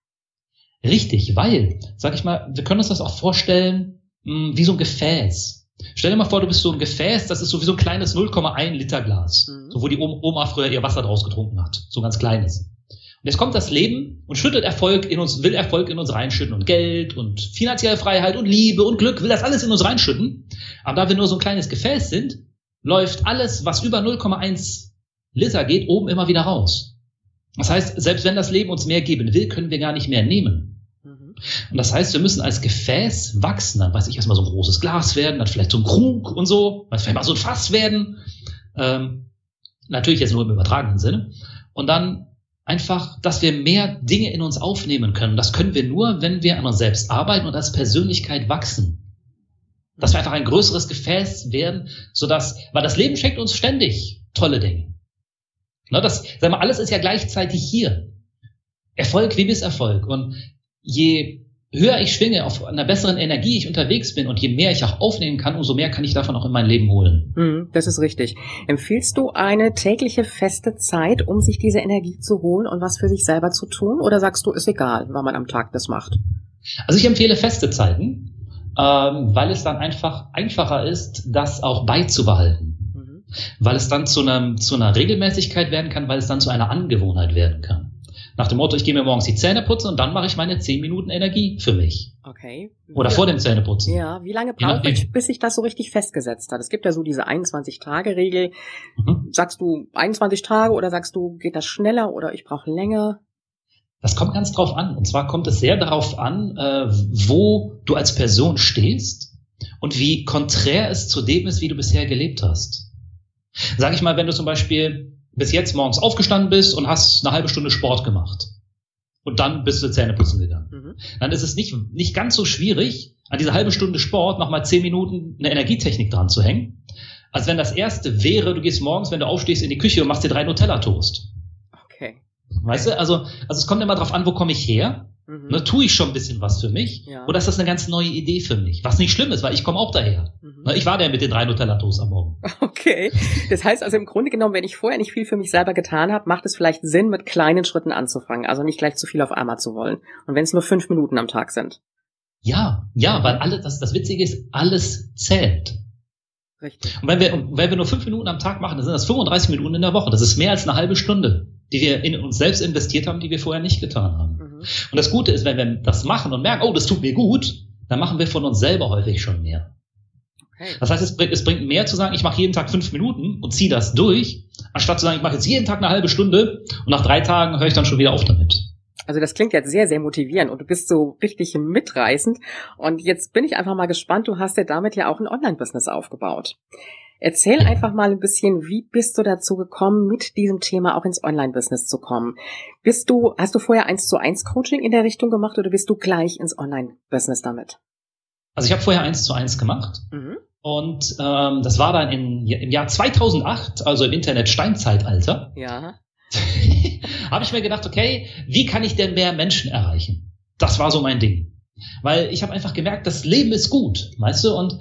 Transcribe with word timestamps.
Richtig, 0.83 1.35
weil, 1.37 1.79
sag 1.95 2.13
ich 2.13 2.25
mal, 2.25 2.51
wir 2.53 2.63
können 2.65 2.79
uns 2.79 2.89
das 2.89 3.01
auch 3.01 3.17
vorstellen, 3.17 3.98
mh, 4.23 4.33
hm, 4.33 4.57
wie 4.57 4.63
so 4.63 4.73
ein 4.73 4.77
Gefäß. 4.77 5.67
Stell 5.95 6.11
dir 6.11 6.17
mal 6.17 6.25
vor, 6.25 6.41
du 6.41 6.47
bist 6.47 6.61
so 6.61 6.73
ein 6.73 6.79
Gefäß, 6.79 7.27
das 7.27 7.41
ist 7.41 7.49
so 7.49 7.61
wie 7.61 7.65
so 7.65 7.73
ein 7.73 7.77
kleines 7.77 8.15
0,1 8.15 8.71
Liter 8.71 9.01
Glas, 9.01 9.47
mhm. 9.47 9.71
so 9.71 9.81
wo 9.81 9.87
die 9.87 9.97
Oma 9.97 10.45
früher 10.45 10.69
ihr 10.69 10.83
Wasser 10.83 11.01
draus 11.01 11.23
getrunken 11.23 11.61
hat, 11.63 11.81
so 11.89 12.01
ganz 12.01 12.19
kleines. 12.19 12.69
Und 13.21 13.27
jetzt 13.27 13.37
kommt 13.37 13.55
das 13.55 13.69
Leben 13.69 14.23
und 14.27 14.37
schüttet 14.37 14.63
Erfolg 14.63 15.09
in 15.09 15.19
uns, 15.19 15.43
will 15.43 15.53
Erfolg 15.53 15.89
in 15.89 15.99
uns 15.99 16.13
reinschütten 16.13 16.53
und 16.53 16.65
Geld 16.65 17.17
und 17.17 17.41
finanzielle 17.41 17.97
Freiheit 17.97 18.37
und 18.37 18.45
Liebe 18.45 18.83
und 18.83 18.97
Glück, 18.97 19.21
will 19.21 19.29
das 19.29 19.43
alles 19.43 19.63
in 19.63 19.71
uns 19.71 19.83
reinschütten. 19.83 20.47
Aber 20.85 20.95
da 21.01 21.09
wir 21.09 21.17
nur 21.17 21.27
so 21.27 21.35
ein 21.35 21.41
kleines 21.41 21.67
Gefäß 21.67 22.09
sind, 22.09 22.39
läuft 22.81 23.25
alles, 23.25 23.65
was 23.65 23.83
über 23.83 23.99
0,1 23.99 24.91
Liter 25.33 25.65
geht, 25.65 25.89
oben 25.89 26.07
immer 26.07 26.27
wieder 26.27 26.41
raus. 26.41 26.97
Das 27.57 27.69
heißt, 27.69 28.01
selbst 28.01 28.23
wenn 28.23 28.35
das 28.35 28.51
Leben 28.51 28.69
uns 28.69 28.85
mehr 28.85 29.01
geben 29.01 29.33
will, 29.33 29.49
können 29.49 29.69
wir 29.69 29.79
gar 29.79 29.91
nicht 29.91 30.07
mehr 30.07 30.23
nehmen. 30.23 30.68
Und 31.71 31.77
das 31.77 31.93
heißt, 31.93 32.13
wir 32.13 32.19
müssen 32.19 32.41
als 32.41 32.61
Gefäß 32.61 33.41
wachsen. 33.41 33.79
Dann 33.79 33.93
weiß 33.93 34.07
ich 34.07 34.15
erstmal 34.15 34.35
so 34.35 34.43
ein 34.43 34.49
großes 34.49 34.79
Glas 34.79 35.15
werden, 35.15 35.39
dann 35.39 35.47
vielleicht 35.47 35.71
so 35.71 35.77
ein 35.77 35.83
Krug 35.83 36.31
und 36.31 36.45
so, 36.45 36.87
dann 36.89 36.99
vielleicht 36.99 37.15
mal 37.15 37.23
so 37.23 37.33
ein 37.33 37.37
Fass 37.37 37.71
werden. 37.71 38.17
Ähm, 38.75 39.31
natürlich 39.87 40.19
jetzt 40.19 40.33
nur 40.33 40.43
im 40.43 40.51
übertragenen 40.51 40.99
Sinne. 40.99 41.31
Und 41.73 41.87
dann 41.87 42.27
einfach, 42.65 43.19
dass 43.21 43.41
wir 43.41 43.51
mehr 43.51 43.99
Dinge 44.01 44.31
in 44.31 44.41
uns 44.41 44.57
aufnehmen 44.57 45.13
können. 45.13 45.35
Das 45.35 45.53
können 45.53 45.73
wir 45.73 45.83
nur, 45.83 46.21
wenn 46.21 46.43
wir 46.43 46.57
an 46.57 46.65
uns 46.65 46.77
selbst 46.77 47.09
arbeiten 47.09 47.47
und 47.47 47.55
als 47.55 47.71
Persönlichkeit 47.71 48.47
wachsen. 48.47 49.15
Dass 49.97 50.13
wir 50.13 50.19
einfach 50.19 50.33
ein 50.33 50.45
größeres 50.45 50.87
Gefäß 50.87 51.51
werden, 51.51 51.89
sodass, 52.13 52.57
weil 52.71 52.83
das 52.83 52.95
Leben 52.95 53.17
schenkt 53.17 53.39
uns 53.39 53.53
ständig 53.53 54.21
tolle 54.33 54.59
Dinge. 54.59 54.93
Ne, 55.89 56.01
das, 56.01 56.23
sag 56.39 56.51
mal, 56.51 56.59
alles 56.59 56.77
ist 56.77 56.91
ja 56.91 56.99
gleichzeitig 56.99 57.61
hier. 57.61 58.13
Erfolg 58.95 59.35
wie 59.37 59.45
Misserfolg. 59.45 60.05
Und 60.05 60.35
je 60.89 61.45
höher 61.71 61.99
ich 61.99 62.13
schwinge, 62.13 62.45
auf 62.45 62.65
einer 62.65 62.83
besseren 62.83 63.17
Energie 63.17 63.57
ich 63.57 63.67
unterwegs 63.67 64.15
bin 64.15 64.27
und 64.27 64.39
je 64.39 64.49
mehr 64.49 64.71
ich 64.71 64.83
auch 64.83 64.99
aufnehmen 64.99 65.37
kann, 65.37 65.55
umso 65.55 65.75
mehr 65.75 65.91
kann 65.91 66.03
ich 66.03 66.15
davon 66.15 66.35
auch 66.35 66.45
in 66.45 66.51
mein 66.51 66.65
Leben 66.65 66.89
holen. 66.89 67.33
Mhm, 67.35 67.69
das 67.73 67.85
ist 67.85 67.99
richtig. 67.99 68.35
Empfiehlst 68.67 69.17
du 69.17 69.29
eine 69.29 69.73
tägliche 69.73 70.23
feste 70.23 70.77
Zeit, 70.77 71.27
um 71.27 71.41
sich 71.41 71.59
diese 71.59 71.79
Energie 71.79 72.19
zu 72.19 72.41
holen 72.41 72.65
und 72.65 72.81
was 72.81 72.97
für 72.97 73.07
sich 73.07 73.23
selber 73.23 73.51
zu 73.51 73.67
tun? 73.67 74.01
Oder 74.01 74.19
sagst 74.19 74.45
du, 74.45 74.51
ist 74.51 74.67
egal, 74.67 75.07
wann 75.09 75.25
man 75.25 75.35
am 75.35 75.45
Tag 75.45 75.71
das 75.71 75.87
macht? 75.87 76.17
Also 76.87 76.99
ich 76.99 77.05
empfehle 77.05 77.35
feste 77.35 77.69
Zeiten, 77.69 78.33
ähm, 78.77 79.35
weil 79.35 79.51
es 79.51 79.63
dann 79.63 79.77
einfach 79.77 80.33
einfacher 80.33 80.85
ist, 80.85 81.23
das 81.27 81.61
auch 81.61 81.85
beizubehalten. 81.85 82.93
Mhm. 82.95 83.23
Weil 83.59 83.75
es 83.75 83.89
dann 83.89 84.07
zu, 84.07 84.21
einem, 84.21 84.57
zu 84.57 84.73
einer 84.73 84.95
Regelmäßigkeit 84.95 85.69
werden 85.69 85.91
kann, 85.91 86.07
weil 86.07 86.17
es 86.17 86.27
dann 86.27 86.41
zu 86.41 86.49
einer 86.49 86.71
Angewohnheit 86.71 87.35
werden 87.35 87.61
kann. 87.61 87.88
Nach 88.39 88.47
dem 88.47 88.57
Motto, 88.57 88.77
ich 88.77 88.85
gehe 88.85 88.93
mir 88.93 89.03
morgens 89.03 89.25
die 89.25 89.35
Zähne 89.35 89.63
putzen 89.63 89.89
und 89.89 89.99
dann 89.99 90.13
mache 90.13 90.25
ich 90.25 90.37
meine 90.37 90.59
10 90.59 90.79
Minuten 90.79 91.09
Energie 91.09 91.59
für 91.59 91.73
mich. 91.73 92.13
Okay. 92.23 92.71
Oder 92.95 93.09
wie, 93.09 93.13
vor 93.13 93.27
dem 93.27 93.37
Zähneputzen. 93.37 93.93
Ja, 93.93 94.23
wie 94.23 94.31
lange 94.31 94.53
braucht 94.53 94.85
es, 94.85 95.11
bis 95.11 95.25
sich 95.25 95.39
das 95.39 95.55
so 95.55 95.61
richtig 95.61 95.91
festgesetzt 95.91 96.49
hat? 96.53 96.61
Es 96.61 96.69
gibt 96.69 96.85
ja 96.85 96.93
so 96.93 97.03
diese 97.03 97.27
21-Tage-Regel. 97.27 98.51
Mhm. 98.95 99.27
Sagst 99.33 99.59
du 99.59 99.87
21 99.93 100.41
Tage 100.41 100.73
oder 100.73 100.89
sagst 100.89 101.17
du, 101.17 101.35
geht 101.35 101.57
das 101.57 101.65
schneller 101.65 102.13
oder 102.13 102.33
ich 102.33 102.45
brauche 102.45 102.71
länger? 102.71 103.19
Das 104.01 104.15
kommt 104.15 104.33
ganz 104.33 104.53
drauf 104.53 104.73
an. 104.73 104.95
Und 104.95 105.05
zwar 105.05 105.27
kommt 105.27 105.45
es 105.47 105.59
sehr 105.59 105.75
darauf 105.75 106.17
an, 106.17 106.55
äh, 106.55 106.87
wo 107.27 107.81
du 107.83 107.95
als 107.95 108.15
Person 108.15 108.57
stehst 108.57 109.33
und 109.81 109.99
wie 109.99 110.23
konträr 110.23 110.89
es 110.89 111.09
zu 111.09 111.23
dem 111.23 111.45
ist, 111.45 111.59
wie 111.59 111.67
du 111.67 111.75
bisher 111.75 112.05
gelebt 112.05 112.41
hast. 112.41 112.93
Sag 113.77 113.93
ich 113.93 114.01
mal, 114.01 114.15
wenn 114.15 114.27
du 114.27 114.33
zum 114.33 114.45
Beispiel 114.45 115.18
bis 115.39 115.51
jetzt 115.51 115.75
morgens 115.75 115.97
aufgestanden 115.97 116.49
bist 116.49 116.75
und 116.75 116.87
hast 116.87 117.25
eine 117.25 117.33
halbe 117.33 117.49
Stunde 117.49 117.71
Sport 117.71 118.03
gemacht 118.03 118.49
und 119.23 119.39
dann 119.39 119.63
bist 119.63 119.81
du 119.81 119.89
Zähne 119.89 120.13
putzen 120.13 120.39
gegangen, 120.39 120.69
mhm. 120.71 120.95
dann 121.19 121.31
ist 121.31 121.41
es 121.41 121.55
nicht, 121.55 121.73
nicht 121.91 122.13
ganz 122.13 122.35
so 122.35 122.45
schwierig, 122.45 123.15
an 123.29 123.39
diese 123.39 123.53
halbe 123.53 123.71
Stunde 123.71 123.99
Sport 123.99 124.39
nochmal 124.39 124.65
zehn 124.65 124.81
Minuten 124.81 125.35
eine 125.39 125.51
Energietechnik 125.51 126.11
dran 126.11 126.29
zu 126.29 126.41
hängen, 126.41 126.85
als 127.31 127.47
wenn 127.47 127.57
das 127.57 127.71
erste 127.71 128.23
wäre, 128.23 128.53
du 128.53 128.61
gehst 128.61 128.81
morgens, 128.81 129.11
wenn 129.11 129.19
du 129.19 129.27
aufstehst, 129.27 129.63
in 129.63 129.69
die 129.69 129.77
Küche 129.77 130.01
und 130.01 130.07
machst 130.07 130.23
dir 130.23 130.29
drei 130.29 130.43
Nutella-Toast. 130.43 131.33
Okay. 131.85 132.17
Weißt 132.63 132.87
du, 132.87 132.97
also, 132.97 133.25
also 133.47 133.59
es 133.59 133.67
kommt 133.67 133.83
immer 133.83 133.95
drauf 133.95 134.13
an, 134.13 134.25
wo 134.25 134.33
komme 134.33 134.51
ich 134.51 134.67
her 134.67 135.09
Mhm. 135.29 135.47
Ne, 135.49 135.63
tue 135.63 135.85
ich 135.85 135.93
schon 135.93 136.07
ein 136.07 136.13
bisschen 136.13 136.41
was 136.41 136.59
für 136.59 136.69
mich? 136.69 137.05
Ja. 137.05 137.27
Oder 137.27 137.37
ist 137.37 137.47
das 137.47 137.59
eine 137.59 137.67
ganz 137.67 137.87
neue 137.87 138.07
Idee 138.07 138.39
für 138.39 138.55
mich? 138.55 138.83
Was 138.83 138.97
nicht 138.97 139.11
schlimm 139.11 139.31
ist, 139.31 139.43
weil 139.43 139.53
ich 139.53 139.63
komme 139.63 139.77
auch 139.77 139.91
daher. 139.91 140.33
Mhm. 140.41 140.63
Ne, 140.63 140.75
ich 140.75 140.87
war 140.87 140.97
der 140.97 141.09
mit 141.09 141.21
den 141.21 141.29
drei 141.29 141.45
Nutella-Toast 141.45 142.01
am 142.01 142.09
Morgen. 142.09 142.41
Okay. 142.79 143.11
Das 143.49 143.65
heißt 143.65 143.83
also 143.83 143.97
im 143.97 144.05
Grunde 144.05 144.31
genommen, 144.31 144.53
wenn 144.53 144.63
ich 144.63 144.77
vorher 144.77 144.97
nicht 144.97 145.11
viel 145.11 145.25
für 145.25 145.35
mich 145.35 145.51
selber 145.51 145.73
getan 145.73 146.13
habe, 146.13 146.23
macht 146.27 146.45
es 146.45 146.55
vielleicht 146.55 146.79
Sinn, 146.81 147.09
mit 147.09 147.25
kleinen 147.25 147.65
Schritten 147.65 147.91
anzufangen. 147.91 148.45
Also 148.45 148.63
nicht 148.63 148.79
gleich 148.79 148.95
zu 148.95 149.05
viel 149.05 149.21
auf 149.21 149.33
einmal 149.33 149.57
zu 149.57 149.75
wollen. 149.75 149.97
Und 150.27 150.35
wenn 150.35 150.43
es 150.43 150.53
nur 150.53 150.61
fünf 150.61 150.87
Minuten 150.87 151.17
am 151.17 151.27
Tag 151.27 151.51
sind. 151.51 151.81
Ja, 152.41 152.87
ja, 152.93 153.21
weil 153.21 153.35
alles, 153.35 153.61
das, 153.61 153.79
das 153.79 153.93
Witzige 153.93 154.23
ist, 154.23 154.47
alles 154.53 155.13
zählt. 155.15 155.77
Richtig. 156.61 156.97
Und 157.01 157.09
wenn 157.09 157.19
wir, 157.19 157.31
wenn 157.33 157.69
wir 157.69 157.77
nur 157.77 157.85
fünf 157.85 158.05
Minuten 158.05 158.27
am 158.29 158.39
Tag 158.39 158.61
machen, 158.61 158.77
dann 158.77 158.85
sind 158.85 158.93
das 158.93 159.05
35 159.05 159.49
Minuten 159.49 159.75
in 159.75 159.81
der 159.81 159.93
Woche. 159.93 160.09
Das 160.09 160.21
ist 160.21 160.37
mehr 160.37 160.51
als 160.51 160.67
eine 160.67 160.77
halbe 160.77 160.95
Stunde, 160.95 161.47
die 161.73 161.81
wir 161.81 162.03
in 162.03 162.15
uns 162.21 162.37
selbst 162.37 162.61
investiert 162.61 163.07
haben, 163.07 163.19
die 163.19 163.29
wir 163.29 163.39
vorher 163.39 163.61
nicht 163.61 163.81
getan 163.81 164.17
haben. 164.17 164.37
Mhm. 164.37 164.48
Und 164.59 164.95
das 164.95 165.11
Gute 165.11 165.31
ist, 165.31 165.45
wenn 165.45 165.57
wir 165.57 165.65
das 165.65 166.03
machen 166.03 166.33
und 166.33 166.41
merken, 166.41 166.63
oh, 166.63 166.73
das 166.73 166.85
tut 166.85 167.01
mir 167.01 167.13
gut, 167.13 167.53
dann 167.87 167.99
machen 167.99 168.19
wir 168.19 168.27
von 168.27 168.45
uns 168.45 168.59
selber 168.59 168.89
häufig 168.89 169.21
schon 169.21 169.41
mehr. 169.41 169.75
Okay. 170.59 170.71
Das 170.79 170.89
heißt, 170.89 171.01
es 171.01 171.15
bringt, 171.15 171.31
es 171.31 171.43
bringt 171.43 171.67
mehr 171.67 171.85
zu 171.85 171.95
sagen, 171.95 172.13
ich 172.13 172.23
mache 172.23 172.41
jeden 172.41 172.53
Tag 172.53 172.69
fünf 172.69 172.91
Minuten 172.91 173.39
und 173.41 173.53
ziehe 173.53 173.69
das 173.69 173.93
durch, 173.93 174.45
anstatt 174.73 174.99
zu 174.99 175.05
sagen, 175.05 175.17
ich 175.17 175.23
mache 175.23 175.35
jetzt 175.35 175.47
jeden 175.47 175.65
Tag 175.65 175.77
eine 175.77 175.89
halbe 175.89 176.09
Stunde 176.09 176.63
und 176.85 176.89
nach 176.89 177.03
drei 177.03 177.21
Tagen 177.21 177.59
höre 177.59 177.67
ich 177.67 177.73
dann 177.73 177.85
schon 177.85 177.97
wieder 177.97 178.11
auf 178.11 178.25
damit. 178.25 178.55
Also 179.07 179.19
das 179.19 179.33
klingt 179.33 179.53
jetzt 179.53 179.71
sehr, 179.71 179.87
sehr 179.87 179.99
motivierend 179.99 180.51
und 180.51 180.61
du 180.61 180.65
bist 180.65 180.87
so 180.87 181.17
richtig 181.23 181.55
mitreißend. 181.57 182.37
Und 182.77 183.01
jetzt 183.01 183.33
bin 183.33 183.43
ich 183.43 183.55
einfach 183.55 183.73
mal 183.73 183.87
gespannt, 183.87 184.27
du 184.27 184.37
hast 184.37 184.57
ja 184.57 184.65
damit 184.65 184.95
ja 184.95 185.09
auch 185.09 185.19
ein 185.19 185.27
Online-Business 185.27 185.87
aufgebaut. 185.87 186.57
Erzähl 187.21 187.59
einfach 187.59 187.93
mal 187.93 188.11
ein 188.11 188.19
bisschen, 188.19 188.63
wie 188.63 188.83
bist 188.83 189.17
du 189.17 189.23
dazu 189.23 189.57
gekommen, 189.57 190.07
mit 190.07 190.37
diesem 190.37 190.61
Thema 190.61 190.97
auch 190.97 191.03
ins 191.03 191.21
Online-Business 191.21 191.85
zu 191.85 191.99
kommen? 191.99 192.35
Bist 192.81 193.09
du, 193.09 193.35
hast 193.37 193.53
du 193.53 193.59
vorher 193.59 193.87
eins 193.87 194.07
zu 194.07 194.17
eins 194.17 194.45
Coaching 194.45 194.81
in 194.81 194.91
der 194.91 195.03
Richtung 195.03 195.29
gemacht 195.29 195.57
oder 195.57 195.69
bist 195.69 195.89
du 195.89 195.95
gleich 195.95 196.39
ins 196.39 196.57
Online-Business 196.57 197.41
damit? 197.41 197.79
Also 198.55 198.67
ich 198.67 198.71
habe 198.71 198.81
vorher 198.81 199.01
eins 199.01 199.25
zu 199.25 199.33
eins 199.33 199.57
gemacht. 199.57 199.99
Mhm. 200.11 200.37
Und 200.61 201.15
ähm, 201.19 201.61
das 201.61 201.77
war 201.77 201.93
dann 201.93 202.11
in, 202.11 202.47
im 202.47 202.71
Jahr 202.71 202.87
2008, 202.87 203.85
also 203.85 204.05
im 204.05 204.13
Internet-Steinzeitalter. 204.13 205.53
Ja. 205.55 205.95
habe 207.31 207.43
ich 207.43 207.51
mir 207.51 207.61
gedacht, 207.61 207.85
okay, 207.85 208.27
wie 208.47 208.65
kann 208.65 208.83
ich 208.83 208.95
denn 208.95 209.13
mehr 209.13 209.33
Menschen 209.33 209.71
erreichen? 209.71 210.37
Das 210.57 210.79
war 210.79 210.91
so 210.91 211.01
mein 211.01 211.19
Ding. 211.19 211.53
Weil 212.01 212.31
ich 212.31 212.43
habe 212.43 212.53
einfach 212.53 212.73
gemerkt, 212.73 213.07
das 213.07 213.25
Leben 213.25 213.51
ist 213.51 213.69
gut, 213.69 214.11
weißt 214.17 214.43
du, 214.45 214.53
und 214.53 214.79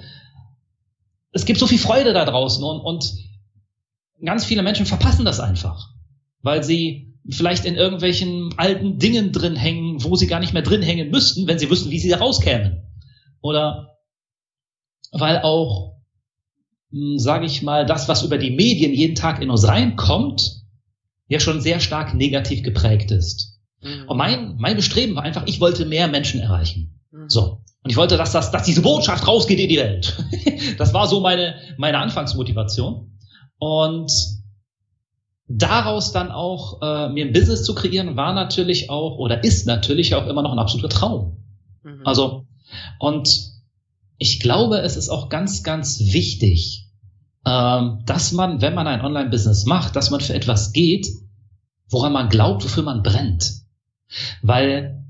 es 1.38 1.44
gibt 1.44 1.60
so 1.60 1.68
viel 1.68 1.78
Freude 1.78 2.12
da 2.12 2.24
draußen 2.24 2.64
und, 2.64 2.80
und 2.80 3.14
ganz 4.24 4.44
viele 4.44 4.62
Menschen 4.64 4.86
verpassen 4.86 5.24
das 5.24 5.38
einfach, 5.38 5.90
weil 6.42 6.64
sie 6.64 7.14
vielleicht 7.30 7.64
in 7.64 7.76
irgendwelchen 7.76 8.54
alten 8.56 8.98
Dingen 8.98 9.30
drin 9.30 9.54
hängen, 9.54 10.02
wo 10.02 10.16
sie 10.16 10.26
gar 10.26 10.40
nicht 10.40 10.52
mehr 10.52 10.62
drin 10.62 10.82
hängen 10.82 11.10
müssten, 11.10 11.46
wenn 11.46 11.58
sie 11.58 11.70
wüssten, 11.70 11.90
wie 11.90 12.00
sie 12.00 12.08
da 12.08 12.18
rauskämen. 12.18 12.82
Oder 13.40 13.98
weil 15.12 15.42
auch, 15.42 16.00
hm, 16.90 17.18
sage 17.18 17.46
ich 17.46 17.62
mal, 17.62 17.86
das, 17.86 18.08
was 18.08 18.24
über 18.24 18.38
die 18.38 18.50
Medien 18.50 18.92
jeden 18.92 19.14
Tag 19.14 19.40
in 19.40 19.50
uns 19.50 19.68
reinkommt, 19.68 20.62
ja 21.28 21.38
schon 21.38 21.60
sehr 21.60 21.78
stark 21.78 22.14
negativ 22.14 22.64
geprägt 22.64 23.12
ist. 23.12 23.60
Mhm. 23.80 24.08
Und 24.08 24.16
mein, 24.16 24.56
mein 24.58 24.74
Bestreben 24.74 25.14
war 25.14 25.22
einfach, 25.22 25.46
ich 25.46 25.60
wollte 25.60 25.84
mehr 25.84 26.08
Menschen 26.08 26.40
erreichen. 26.40 26.98
Mhm. 27.12 27.28
So. 27.28 27.60
Und 27.84 27.90
ich 27.90 27.96
wollte, 27.96 28.16
dass, 28.16 28.32
das, 28.32 28.50
dass 28.50 28.64
diese 28.64 28.82
Botschaft 28.82 29.26
rausgeht 29.26 29.58
in 29.60 29.68
die 29.68 29.78
Welt. 29.78 30.16
das 30.78 30.92
war 30.92 31.06
so 31.06 31.20
meine, 31.20 31.54
meine 31.76 31.98
Anfangsmotivation. 31.98 33.12
Und 33.58 34.12
daraus 35.48 36.12
dann 36.12 36.30
auch 36.30 36.82
äh, 36.82 37.08
mir 37.08 37.26
ein 37.26 37.32
Business 37.32 37.64
zu 37.64 37.74
kreieren, 37.74 38.16
war 38.16 38.34
natürlich 38.34 38.90
auch 38.90 39.16
oder 39.18 39.42
ist 39.42 39.66
natürlich 39.66 40.14
auch 40.14 40.26
immer 40.26 40.42
noch 40.42 40.52
ein 40.52 40.58
absoluter 40.58 40.90
Traum. 40.90 41.44
Mhm. 41.82 42.02
Also, 42.04 42.46
und 42.98 43.28
ich 44.18 44.40
glaube, 44.40 44.80
es 44.80 44.96
ist 44.96 45.08
auch 45.08 45.28
ganz, 45.28 45.62
ganz 45.62 46.00
wichtig, 46.00 46.88
ähm, 47.46 48.02
dass 48.04 48.32
man, 48.32 48.60
wenn 48.60 48.74
man 48.74 48.86
ein 48.86 49.00
Online-Business 49.00 49.64
macht, 49.64 49.96
dass 49.96 50.10
man 50.10 50.20
für 50.20 50.34
etwas 50.34 50.72
geht, 50.72 51.06
woran 51.88 52.12
man 52.12 52.28
glaubt, 52.28 52.64
wofür 52.64 52.82
man 52.82 53.02
brennt. 53.02 53.62
Weil 54.42 55.04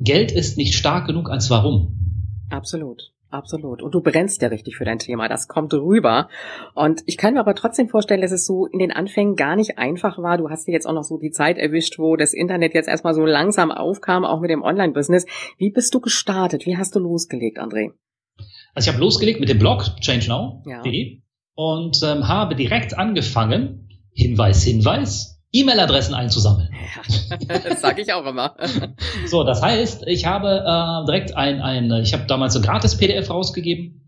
Geld 0.00 0.32
ist 0.32 0.56
nicht 0.56 0.74
stark 0.74 1.06
genug 1.06 1.30
als 1.30 1.50
warum. 1.50 1.93
Absolut. 2.54 3.10
Absolut. 3.34 3.82
Und 3.82 3.92
du 3.92 4.00
brennst 4.00 4.42
ja 4.42 4.48
richtig 4.48 4.76
für 4.76 4.84
dein 4.84 5.00
Thema. 5.00 5.28
Das 5.28 5.48
kommt 5.48 5.74
rüber. 5.74 6.28
Und 6.74 7.02
ich 7.06 7.16
kann 7.16 7.34
mir 7.34 7.40
aber 7.40 7.56
trotzdem 7.56 7.88
vorstellen, 7.88 8.20
dass 8.20 8.30
es 8.30 8.46
so 8.46 8.66
in 8.66 8.78
den 8.78 8.92
Anfängen 8.92 9.34
gar 9.34 9.56
nicht 9.56 9.76
einfach 9.76 10.18
war. 10.18 10.38
Du 10.38 10.50
hast 10.50 10.68
dir 10.68 10.72
jetzt 10.72 10.86
auch 10.86 10.92
noch 10.92 11.02
so 11.02 11.18
die 11.18 11.32
Zeit 11.32 11.58
erwischt, 11.58 11.98
wo 11.98 12.14
das 12.14 12.32
Internet 12.32 12.74
jetzt 12.74 12.88
erstmal 12.88 13.12
so 13.12 13.24
langsam 13.24 13.72
aufkam, 13.72 14.24
auch 14.24 14.40
mit 14.40 14.50
dem 14.50 14.62
Online-Business. 14.62 15.26
Wie 15.58 15.70
bist 15.70 15.92
du 15.94 16.00
gestartet? 16.00 16.64
Wie 16.64 16.76
hast 16.76 16.94
du 16.94 17.00
losgelegt, 17.00 17.58
André? 17.58 17.90
Also 18.72 18.88
ich 18.88 18.94
habe 18.94 19.04
losgelegt 19.04 19.40
mit 19.40 19.48
dem 19.48 19.58
Blog 19.58 19.82
changenow.de 20.00 21.14
ja. 21.14 21.18
und 21.54 22.00
ähm, 22.04 22.28
habe 22.28 22.54
direkt 22.54 22.96
angefangen, 22.96 23.88
Hinweis, 24.12 24.62
Hinweis, 24.62 25.33
E-Mail-Adressen 25.54 26.14
einzusammeln. 26.14 26.68
Das 27.48 27.80
sage 27.80 28.02
ich 28.02 28.12
auch 28.12 28.26
immer. 28.26 28.54
so, 29.26 29.44
das 29.44 29.62
heißt, 29.62 30.04
ich 30.06 30.26
habe 30.26 30.64
äh, 30.66 31.06
direkt 31.06 31.36
ein, 31.36 31.60
ein 31.60 31.90
ich 32.02 32.12
habe 32.12 32.24
damals 32.26 32.56
ein 32.56 32.62
gratis 32.62 32.96
PDF 32.96 33.30
rausgegeben, 33.30 34.02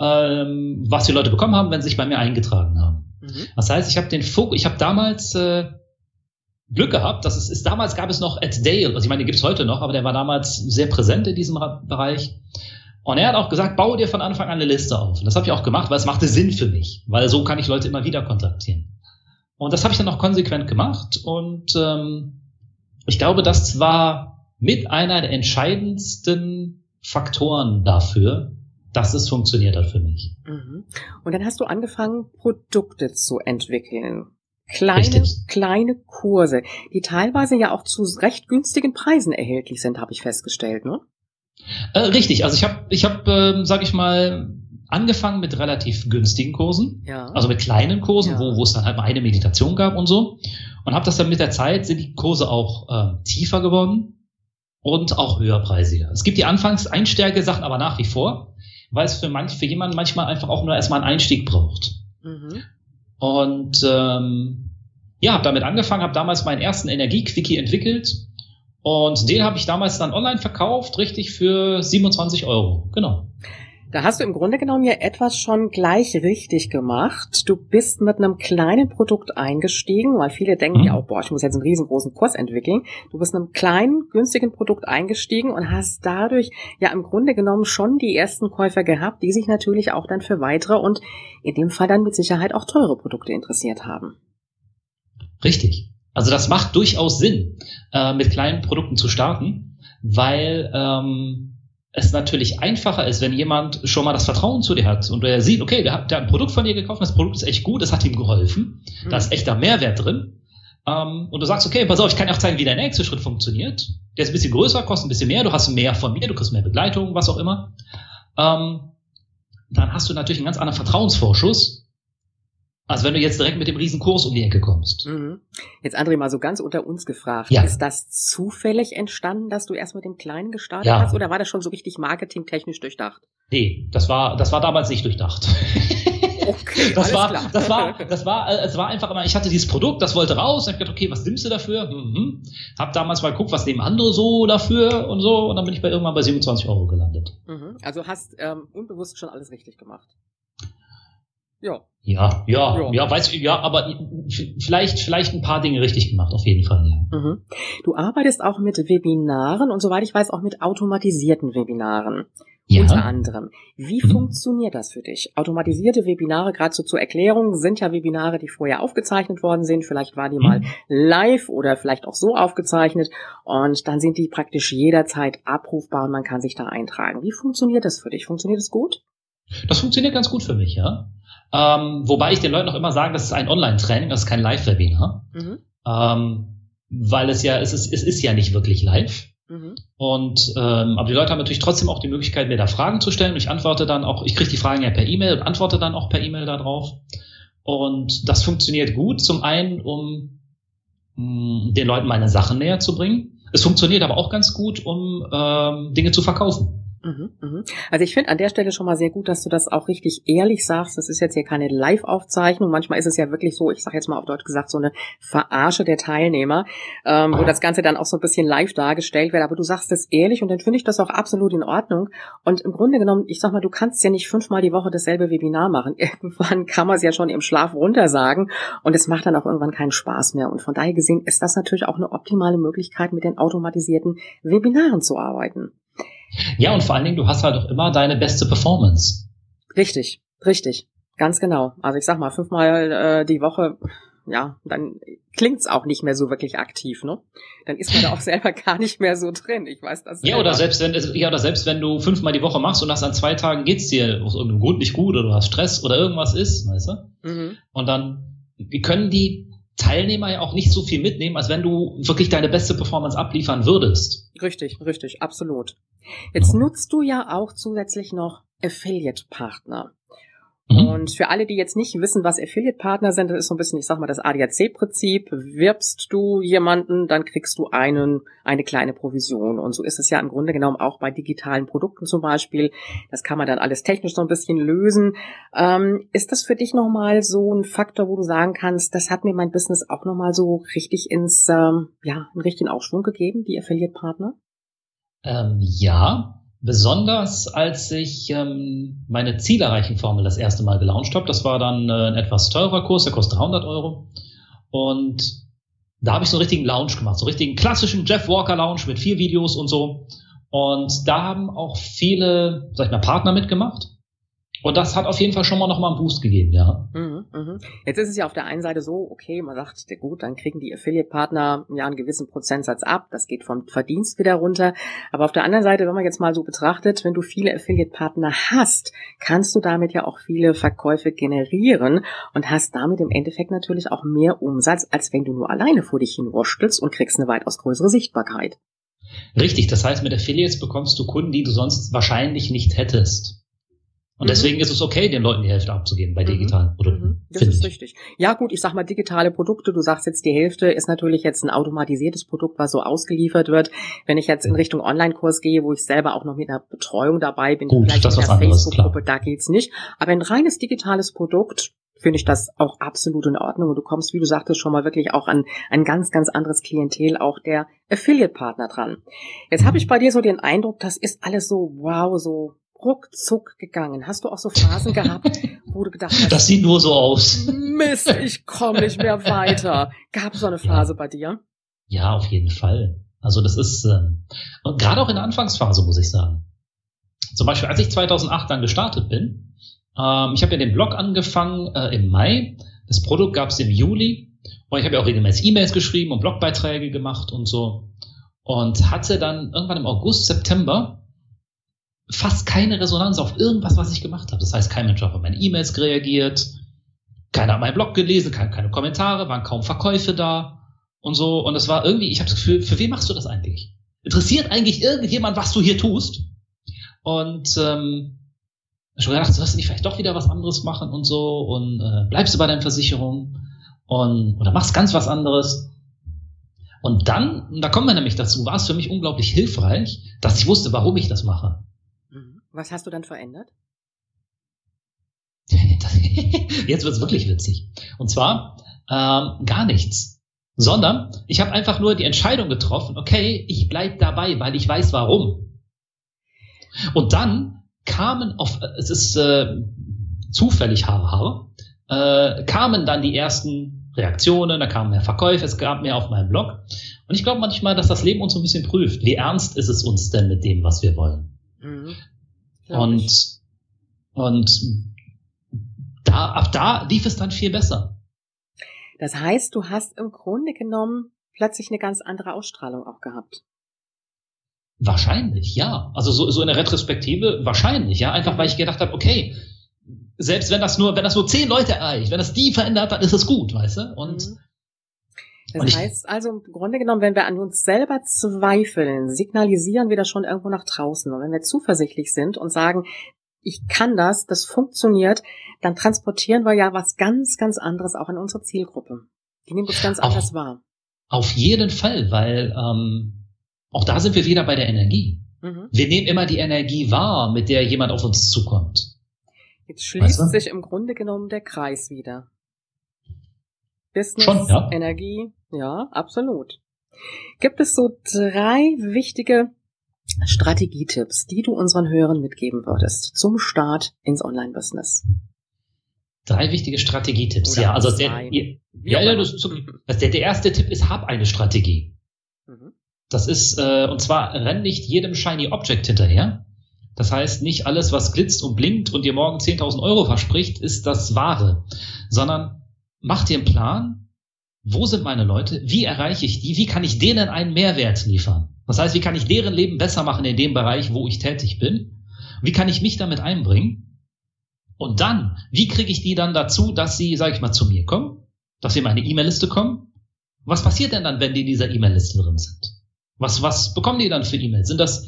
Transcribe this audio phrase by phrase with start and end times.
[0.00, 3.16] ähm, was die Leute bekommen haben, wenn sie sich bei mir eingetragen haben.
[3.20, 3.46] Mhm.
[3.56, 5.64] Das heißt, ich habe den Fokus, ich habe damals äh,
[6.70, 9.42] Glück gehabt, dass es ist, damals gab es noch Ed Dale, also ich meine, gibt's
[9.42, 12.36] heute noch, aber der war damals sehr präsent in diesem Bereich.
[13.04, 15.18] Und er hat auch gesagt, baue dir von Anfang an eine Liste auf.
[15.18, 17.58] Und das habe ich auch gemacht, weil es machte Sinn für mich, weil so kann
[17.58, 18.91] ich Leute immer wieder kontaktieren.
[19.62, 21.20] Und das habe ich dann auch konsequent gemacht.
[21.24, 22.40] Und ähm,
[23.06, 28.56] ich glaube, das war mit einer der entscheidendsten Faktoren dafür,
[28.92, 30.34] dass es funktioniert hat für mich.
[30.44, 30.82] Mhm.
[31.22, 34.26] Und dann hast du angefangen, Produkte zu entwickeln.
[34.66, 40.22] Kleine, kleine Kurse, die teilweise ja auch zu recht günstigen Preisen erhältlich sind, habe ich
[40.22, 40.98] festgestellt, ne?
[41.94, 44.52] Äh, richtig, also ich habe, ich hab, äh, sag ich mal,
[44.92, 47.26] angefangen mit relativ günstigen Kursen, ja.
[47.32, 48.38] also mit kleinen Kursen, ja.
[48.38, 50.38] wo, wo es dann halt mal eine Meditation gab und so.
[50.84, 54.26] Und habe das dann mit der Zeit, sind die Kurse auch äh, tiefer geworden
[54.82, 56.10] und auch höherpreisiger.
[56.12, 58.54] Es gibt die anfangs Einstärke-Sachen aber nach wie vor,
[58.90, 61.92] weil es für, manch, für jemanden manchmal einfach auch nur erstmal einen Einstieg braucht.
[62.22, 62.62] Mhm.
[63.18, 64.70] Und ähm,
[65.20, 68.12] ja, habe damit angefangen, habe damals meinen ersten Energie-Quickie entwickelt
[68.82, 72.90] und den habe ich damals dann online verkauft, richtig für 27 Euro.
[72.92, 73.28] Genau.
[73.92, 77.42] Da hast du im Grunde genommen ja etwas schon gleich richtig gemacht.
[77.46, 80.86] Du bist mit einem kleinen Produkt eingestiegen, weil viele denken mhm.
[80.86, 82.84] ja auch, boah, ich muss jetzt einen riesengroßen Kurs entwickeln.
[83.10, 86.48] Du bist mit einem kleinen, günstigen Produkt eingestiegen und hast dadurch
[86.80, 90.40] ja im Grunde genommen schon die ersten Käufer gehabt, die sich natürlich auch dann für
[90.40, 91.02] weitere und
[91.42, 94.16] in dem Fall dann mit Sicherheit auch teure Produkte interessiert haben.
[95.44, 95.90] Richtig.
[96.14, 97.58] Also das macht durchaus Sinn,
[97.92, 101.51] äh, mit kleinen Produkten zu starten, weil ähm,
[101.92, 105.42] es natürlich einfacher ist, wenn jemand schon mal das Vertrauen zu dir hat und er
[105.42, 107.64] sieht, okay, der hat, der hat ein Produkt von dir gekauft, das Produkt ist echt
[107.64, 109.10] gut, das hat ihm geholfen, mhm.
[109.10, 110.40] da ist echter Mehrwert drin.
[110.86, 113.04] Ähm, und du sagst, okay, pass auf, ich kann dir auch zeigen, wie der nächste
[113.04, 113.88] Schritt funktioniert.
[114.16, 116.34] Der ist ein bisschen größer, kostet ein bisschen mehr, du hast mehr von mir, du
[116.34, 117.74] kriegst mehr Begleitung, was auch immer.
[118.38, 118.80] Ähm,
[119.70, 121.81] dann hast du natürlich einen ganz anderen Vertrauensvorschuss
[122.92, 125.06] als wenn du jetzt direkt mit dem Riesenkurs um die Ecke kommst.
[125.06, 125.40] Mhm.
[125.82, 127.50] Jetzt André mal so ganz unter uns gefragt.
[127.50, 127.62] Ja.
[127.62, 131.00] Ist das zufällig entstanden, dass du erst mit dem Kleinen gestartet ja.
[131.00, 133.22] hast oder war das schon so richtig marketingtechnisch durchdacht?
[133.50, 135.48] Nee, das war, das war damals nicht durchdacht.
[136.44, 137.50] Okay, das war, klar.
[137.52, 140.36] das war, das war, äh, es war einfach immer, ich hatte dieses Produkt, das wollte
[140.36, 141.88] raus, hab gedacht, okay, was nimmst du dafür?
[141.88, 142.42] Mhm.
[142.78, 145.82] Hab damals mal geguckt, was nehmen andere so dafür und so, und dann bin ich
[145.82, 147.32] bei irgendwann bei 27 Euro gelandet.
[147.46, 147.76] Mhm.
[147.82, 150.08] Also hast ähm, unbewusst schon alles richtig gemacht.
[151.60, 151.82] Ja.
[152.04, 153.94] Ja, ja, ja, ja, weiß ja, aber
[154.58, 156.84] vielleicht, vielleicht ein paar Dinge richtig gemacht, auf jeden Fall.
[156.84, 157.18] Ja.
[157.18, 157.42] Mhm.
[157.84, 162.26] Du arbeitest auch mit Webinaren und soweit ich weiß auch mit automatisierten Webinaren.
[162.66, 162.82] Ja.
[162.82, 163.50] Unter anderem.
[163.76, 164.10] Wie mhm.
[164.10, 165.32] funktioniert das für dich?
[165.36, 169.84] Automatisierte Webinare, gerade so zur Erklärung, sind ja Webinare, die vorher aufgezeichnet worden sind.
[169.84, 170.42] Vielleicht war die mhm.
[170.42, 173.10] mal live oder vielleicht auch so aufgezeichnet.
[173.44, 177.22] Und dann sind die praktisch jederzeit abrufbar und man kann sich da eintragen.
[177.22, 178.26] Wie funktioniert das für dich?
[178.26, 179.02] Funktioniert es gut?
[179.68, 181.10] Das funktioniert ganz gut für mich, ja.
[181.52, 184.40] Ähm, wobei ich den Leuten auch immer sage, das ist ein Online-Training, das ist kein
[184.40, 185.26] Live-Webinar.
[185.32, 185.58] Mhm.
[185.86, 186.52] Ähm,
[186.88, 189.28] weil es ja, es ist, es ist ja nicht wirklich live.
[189.48, 189.74] Mhm.
[189.96, 193.10] Und ähm, aber die Leute haben natürlich trotzdem auch die Möglichkeit, mir da Fragen zu
[193.10, 193.32] stellen.
[193.32, 195.94] Und ich antworte dann auch, ich kriege die Fragen ja per E-Mail und antworte dann
[195.94, 196.92] auch per E-Mail darauf.
[197.62, 200.40] Und das funktioniert gut, zum einen, um
[201.16, 203.40] mh, mm, den Leuten meine Sachen näher zu bringen.
[203.52, 206.81] Es funktioniert aber auch ganz gut, um ähm, Dinge zu verkaufen.
[207.04, 207.64] Mhm, mhm.
[207.90, 210.22] Also ich finde an der Stelle schon mal sehr gut, dass du das auch richtig
[210.26, 210.96] ehrlich sagst.
[210.96, 212.70] Das ist jetzt hier keine Live-Aufzeichnung.
[212.70, 214.92] Manchmal ist es ja wirklich so, ich sage jetzt mal auf Deutsch gesagt, so eine
[215.20, 216.64] Verarsche der Teilnehmer,
[217.04, 219.42] ähm, wo das Ganze dann auch so ein bisschen live dargestellt wird.
[219.42, 222.08] Aber du sagst es ehrlich und dann finde ich das auch absolut in Ordnung.
[222.44, 225.30] Und im Grunde genommen, ich sag mal, du kannst ja nicht fünfmal die Woche dasselbe
[225.30, 225.94] Webinar machen.
[225.96, 228.50] Irgendwann kann man es ja schon im Schlaf runtersagen
[228.82, 230.50] und es macht dann auch irgendwann keinen Spaß mehr.
[230.50, 235.00] Und von daher gesehen ist das natürlich auch eine optimale Möglichkeit, mit den automatisierten Webinaren
[235.00, 235.72] zu arbeiten.
[236.58, 239.28] Ja, und vor allen Dingen, du hast halt auch immer deine beste Performance.
[239.76, 240.88] Richtig, richtig.
[241.16, 241.74] Ganz genau.
[241.82, 243.76] Also ich sag mal, fünfmal äh, die Woche,
[244.26, 245.00] ja, dann
[245.36, 247.18] klingt's auch nicht mehr so wirklich aktiv, ne?
[247.66, 249.66] Dann ist man da auch selber gar nicht mehr so drin.
[249.66, 250.20] Ich weiß das.
[250.22, 253.02] Ja, oder selbst wenn ja, oder selbst wenn du fünfmal die Woche machst und hast
[253.02, 255.96] an zwei Tagen geht's dir aus irgendeinem Grund nicht gut oder du hast Stress oder
[255.96, 257.28] irgendwas ist, weißt du?
[257.28, 257.58] Mhm.
[257.72, 261.96] Und dann wie können die Teilnehmer ja auch nicht so viel mitnehmen, als wenn du
[261.98, 264.30] wirklich deine beste Performance abliefern würdest.
[264.40, 265.76] Richtig, richtig, absolut.
[266.34, 269.92] Jetzt nutzt du ja auch zusätzlich noch Affiliate-Partner.
[270.68, 270.88] Mhm.
[270.88, 273.78] Und für alle, die jetzt nicht wissen, was Affiliate-Partner sind, das ist so ein bisschen,
[273.78, 275.30] ich sag mal, das ADAC-Prinzip.
[275.32, 279.58] Wirbst du jemanden, dann kriegst du einen, eine kleine Provision.
[279.58, 282.70] Und so ist es ja im Grunde genommen auch bei digitalen Produkten zum Beispiel.
[283.10, 285.16] Das kann man dann alles technisch so ein bisschen lösen.
[285.54, 289.24] Ähm, ist das für dich nochmal so ein Faktor, wo du sagen kannst, das hat
[289.24, 293.58] mir mein Business auch nochmal so richtig ins, ähm, ja, einen richtigen Aufschwung gegeben, die
[293.58, 294.34] Affiliate-Partner?
[295.24, 301.26] Ähm, ja, Besonders als ich ähm, meine Zielerreichen-Formel das erste Mal gelauncht habe.
[301.26, 304.06] Das war dann äh, ein etwas teurer Kurs, der kostet 300 Euro.
[304.70, 305.42] Und
[306.00, 308.82] da habe ich so einen richtigen Lounge gemacht, so einen richtigen klassischen Jeff Walker Lounge
[308.86, 310.06] mit vier Videos und so.
[310.50, 313.88] Und da haben auch viele, sag ich mal, Partner mitgemacht.
[314.62, 316.88] Und das hat auf jeden Fall schon mal nochmal einen Boost gegeben, ja.
[316.94, 317.58] Mhm, mhm.
[317.84, 320.60] Jetzt ist es ja auf der einen Seite so, okay, man sagt, gut, dann kriegen
[320.60, 324.74] die Affiliate-Partner ja einen gewissen Prozentsatz ab, das geht vom Verdienst wieder runter.
[325.10, 328.32] Aber auf der anderen Seite, wenn man jetzt mal so betrachtet, wenn du viele Affiliate-Partner
[328.32, 333.90] hast, kannst du damit ja auch viele Verkäufe generieren und hast damit im Endeffekt natürlich
[333.90, 337.58] auch mehr Umsatz, als wenn du nur alleine vor dich hinwurstelst und kriegst eine weitaus
[337.58, 338.58] größere Sichtbarkeit.
[339.38, 343.41] Richtig, das heißt, mit Affiliates bekommst du Kunden, die du sonst wahrscheinlich nicht hättest.
[344.18, 344.28] Und mhm.
[344.28, 346.28] deswegen ist es okay, den Leuten die Hälfte abzugeben bei mhm.
[346.28, 347.06] digitalen Produkten.
[347.06, 347.26] Mhm.
[347.30, 347.66] Das ist ich.
[347.66, 347.94] richtig.
[348.18, 351.42] Ja gut, ich sag mal digitale Produkte, du sagst jetzt die Hälfte ist natürlich jetzt
[351.42, 353.70] ein automatisiertes Produkt, was so ausgeliefert wird.
[354.06, 357.20] Wenn ich jetzt in Richtung Online-Kurs gehe, wo ich selber auch noch mit einer Betreuung
[357.20, 359.72] dabei bin, gut, vielleicht in der Facebook-Gruppe, da geht's nicht.
[359.98, 361.72] Aber ein reines digitales Produkt,
[362.02, 363.70] finde ich das auch absolut in Ordnung.
[363.70, 366.60] Und du kommst, wie du sagtest, schon mal wirklich auch an ein ganz, ganz anderes
[366.62, 368.98] Klientel, auch der Affiliate-Partner dran.
[369.50, 373.58] Jetzt habe ich bei dir so den Eindruck, das ist alles so, wow, so ruckzuck
[373.58, 374.06] gegangen.
[374.06, 377.46] Hast du auch so Phasen gehabt, wo du gedacht hast, das sieht nur so aus.
[377.46, 379.90] Mist, ich komme nicht mehr weiter.
[380.12, 380.96] Gab es so eine Phase ja.
[380.96, 381.40] bei dir?
[381.88, 383.00] Ja, auf jeden Fall.
[383.20, 384.24] Also das ist ähm,
[384.64, 386.44] und gerade auch in der Anfangsphase muss ich sagen.
[387.34, 389.54] Zum Beispiel, als ich 2008 dann gestartet bin,
[389.96, 392.56] ähm, ich habe ja den Blog angefangen äh, im Mai.
[392.88, 394.32] Das Produkt gab es im Juli
[394.68, 397.88] und ich habe ja auch regelmäßig E-Mails geschrieben und Blogbeiträge gemacht und so
[398.42, 401.01] und hatte dann irgendwann im August, September
[402.12, 404.40] fast keine Resonanz auf irgendwas, was ich gemacht habe.
[404.40, 406.46] Das heißt, kein Mensch hat auf meine E-Mails reagiert,
[407.32, 410.60] keiner hat meinen Blog gelesen, keine, keine Kommentare, waren kaum Verkäufe da
[411.00, 411.40] und so.
[411.40, 413.74] Und es war irgendwie, ich habe das Gefühl, für wen machst du das eigentlich?
[414.02, 416.22] Interessiert eigentlich irgendjemand, was du hier tust?
[417.02, 418.18] Und ähm,
[418.96, 421.80] ich habe gedacht, sollst du nicht vielleicht doch wieder was anderes machen und so und
[421.80, 423.48] äh, bleibst du bei deinen Versicherungen
[423.86, 425.70] und oder machst ganz was anderes.
[426.82, 430.46] Und dann, da kommen wir nämlich dazu, war es für mich unglaublich hilfreich, dass ich
[430.46, 431.62] wusste, warum ich das mache.
[432.52, 433.50] Was hast du dann verändert?
[436.66, 437.68] Jetzt wird's wirklich witzig.
[437.98, 438.56] Und zwar
[438.90, 440.22] ähm, gar nichts
[440.56, 444.92] sondern ich habe einfach nur die Entscheidung getroffen, okay, ich bleib dabei, weil ich weiß
[444.92, 445.60] warum.
[446.94, 449.56] Und dann kamen auf, es ist äh,
[450.30, 451.46] zufällig Haare, Haare,
[451.88, 456.28] äh, kamen dann die ersten Reaktionen, da kamen mehr Verkäufe, es gab mehr auf meinem
[456.28, 456.60] Blog.
[457.08, 459.02] Und ich glaube manchmal, dass das Leben uns so ein bisschen prüft.
[459.02, 461.38] Wie ernst ist es uns denn mit dem, was wir wollen?
[461.60, 461.94] Mhm,
[462.68, 463.40] und,
[464.14, 464.50] und
[466.04, 467.96] da, ab da lief es dann viel besser.
[468.98, 473.42] Das heißt, du hast im Grunde genommen plötzlich eine ganz andere Ausstrahlung auch gehabt.
[474.78, 475.92] Wahrscheinlich, ja.
[475.94, 478.12] Also so, so in der Retrospektive wahrscheinlich, ja.
[478.12, 479.36] Einfach weil ich gedacht habe, okay,
[480.18, 483.00] selbst wenn das nur, wenn das nur zehn Leute erreicht, wenn das die verändert, dann
[483.00, 483.94] ist es gut, weißt du?
[483.96, 484.38] Und mhm.
[485.52, 489.96] Das und heißt also im Grunde genommen, wenn wir an uns selber zweifeln, signalisieren wir
[489.96, 491.12] das schon irgendwo nach draußen.
[491.12, 492.84] Und wenn wir zuversichtlich sind und sagen,
[493.42, 495.22] ich kann das, das funktioniert,
[495.60, 499.00] dann transportieren wir ja was ganz, ganz anderes auch in unsere Zielgruppe.
[499.48, 500.62] Die nimmt uns ganz auf, anders wahr.
[501.08, 503.26] Auf jeden Fall, weil ähm,
[503.70, 505.20] auch da sind wir wieder bei der Energie.
[505.40, 505.68] Mhm.
[505.72, 508.92] Wir nehmen immer die Energie wahr, mit der jemand auf uns zukommt.
[509.66, 510.26] Jetzt schließt weißt du?
[510.26, 512.28] sich im Grunde genommen der Kreis wieder.
[513.94, 514.68] Business, Schon, ja?
[514.70, 516.60] Energie, ja, absolut.
[517.40, 519.50] Gibt es so drei wichtige
[520.24, 525.06] Strategietipps, die du unseren Hörern mitgeben würdest zum Start ins Online-Business?
[526.24, 527.74] Drei wichtige Strategietipps, Oder ja.
[527.74, 529.48] Also der, ja, ja, das ist,
[529.86, 531.96] das der, der erste Tipp ist, hab eine Strategie.
[532.46, 532.72] Mhm.
[533.08, 536.46] Das ist, äh, und zwar renn nicht jedem Shiny Object hinterher.
[536.94, 540.86] Das heißt, nicht alles, was glitzt und blinkt und dir morgen 10.000 Euro verspricht, ist
[540.86, 541.64] das Wahre,
[542.10, 542.61] sondern
[543.02, 544.08] mach dir einen Plan,
[544.64, 548.48] wo sind meine Leute, wie erreiche ich die, wie kann ich denen einen Mehrwert liefern.
[548.66, 551.58] Das heißt, wie kann ich deren Leben besser machen in dem Bereich, wo ich tätig
[551.58, 552.04] bin?
[552.42, 554.00] Wie kann ich mich damit einbringen?
[554.78, 557.84] Und dann, wie kriege ich die dann dazu, dass sie, sage ich mal, zu mir
[557.84, 558.26] kommen,
[558.60, 559.92] dass sie in meine E-Mail-Liste kommen?
[560.44, 562.72] Was passiert denn dann, wenn die in dieser E-Mail-Liste drin sind?
[563.18, 564.68] Was, was bekommen die dann für E-Mails?
[564.68, 565.06] Sind das,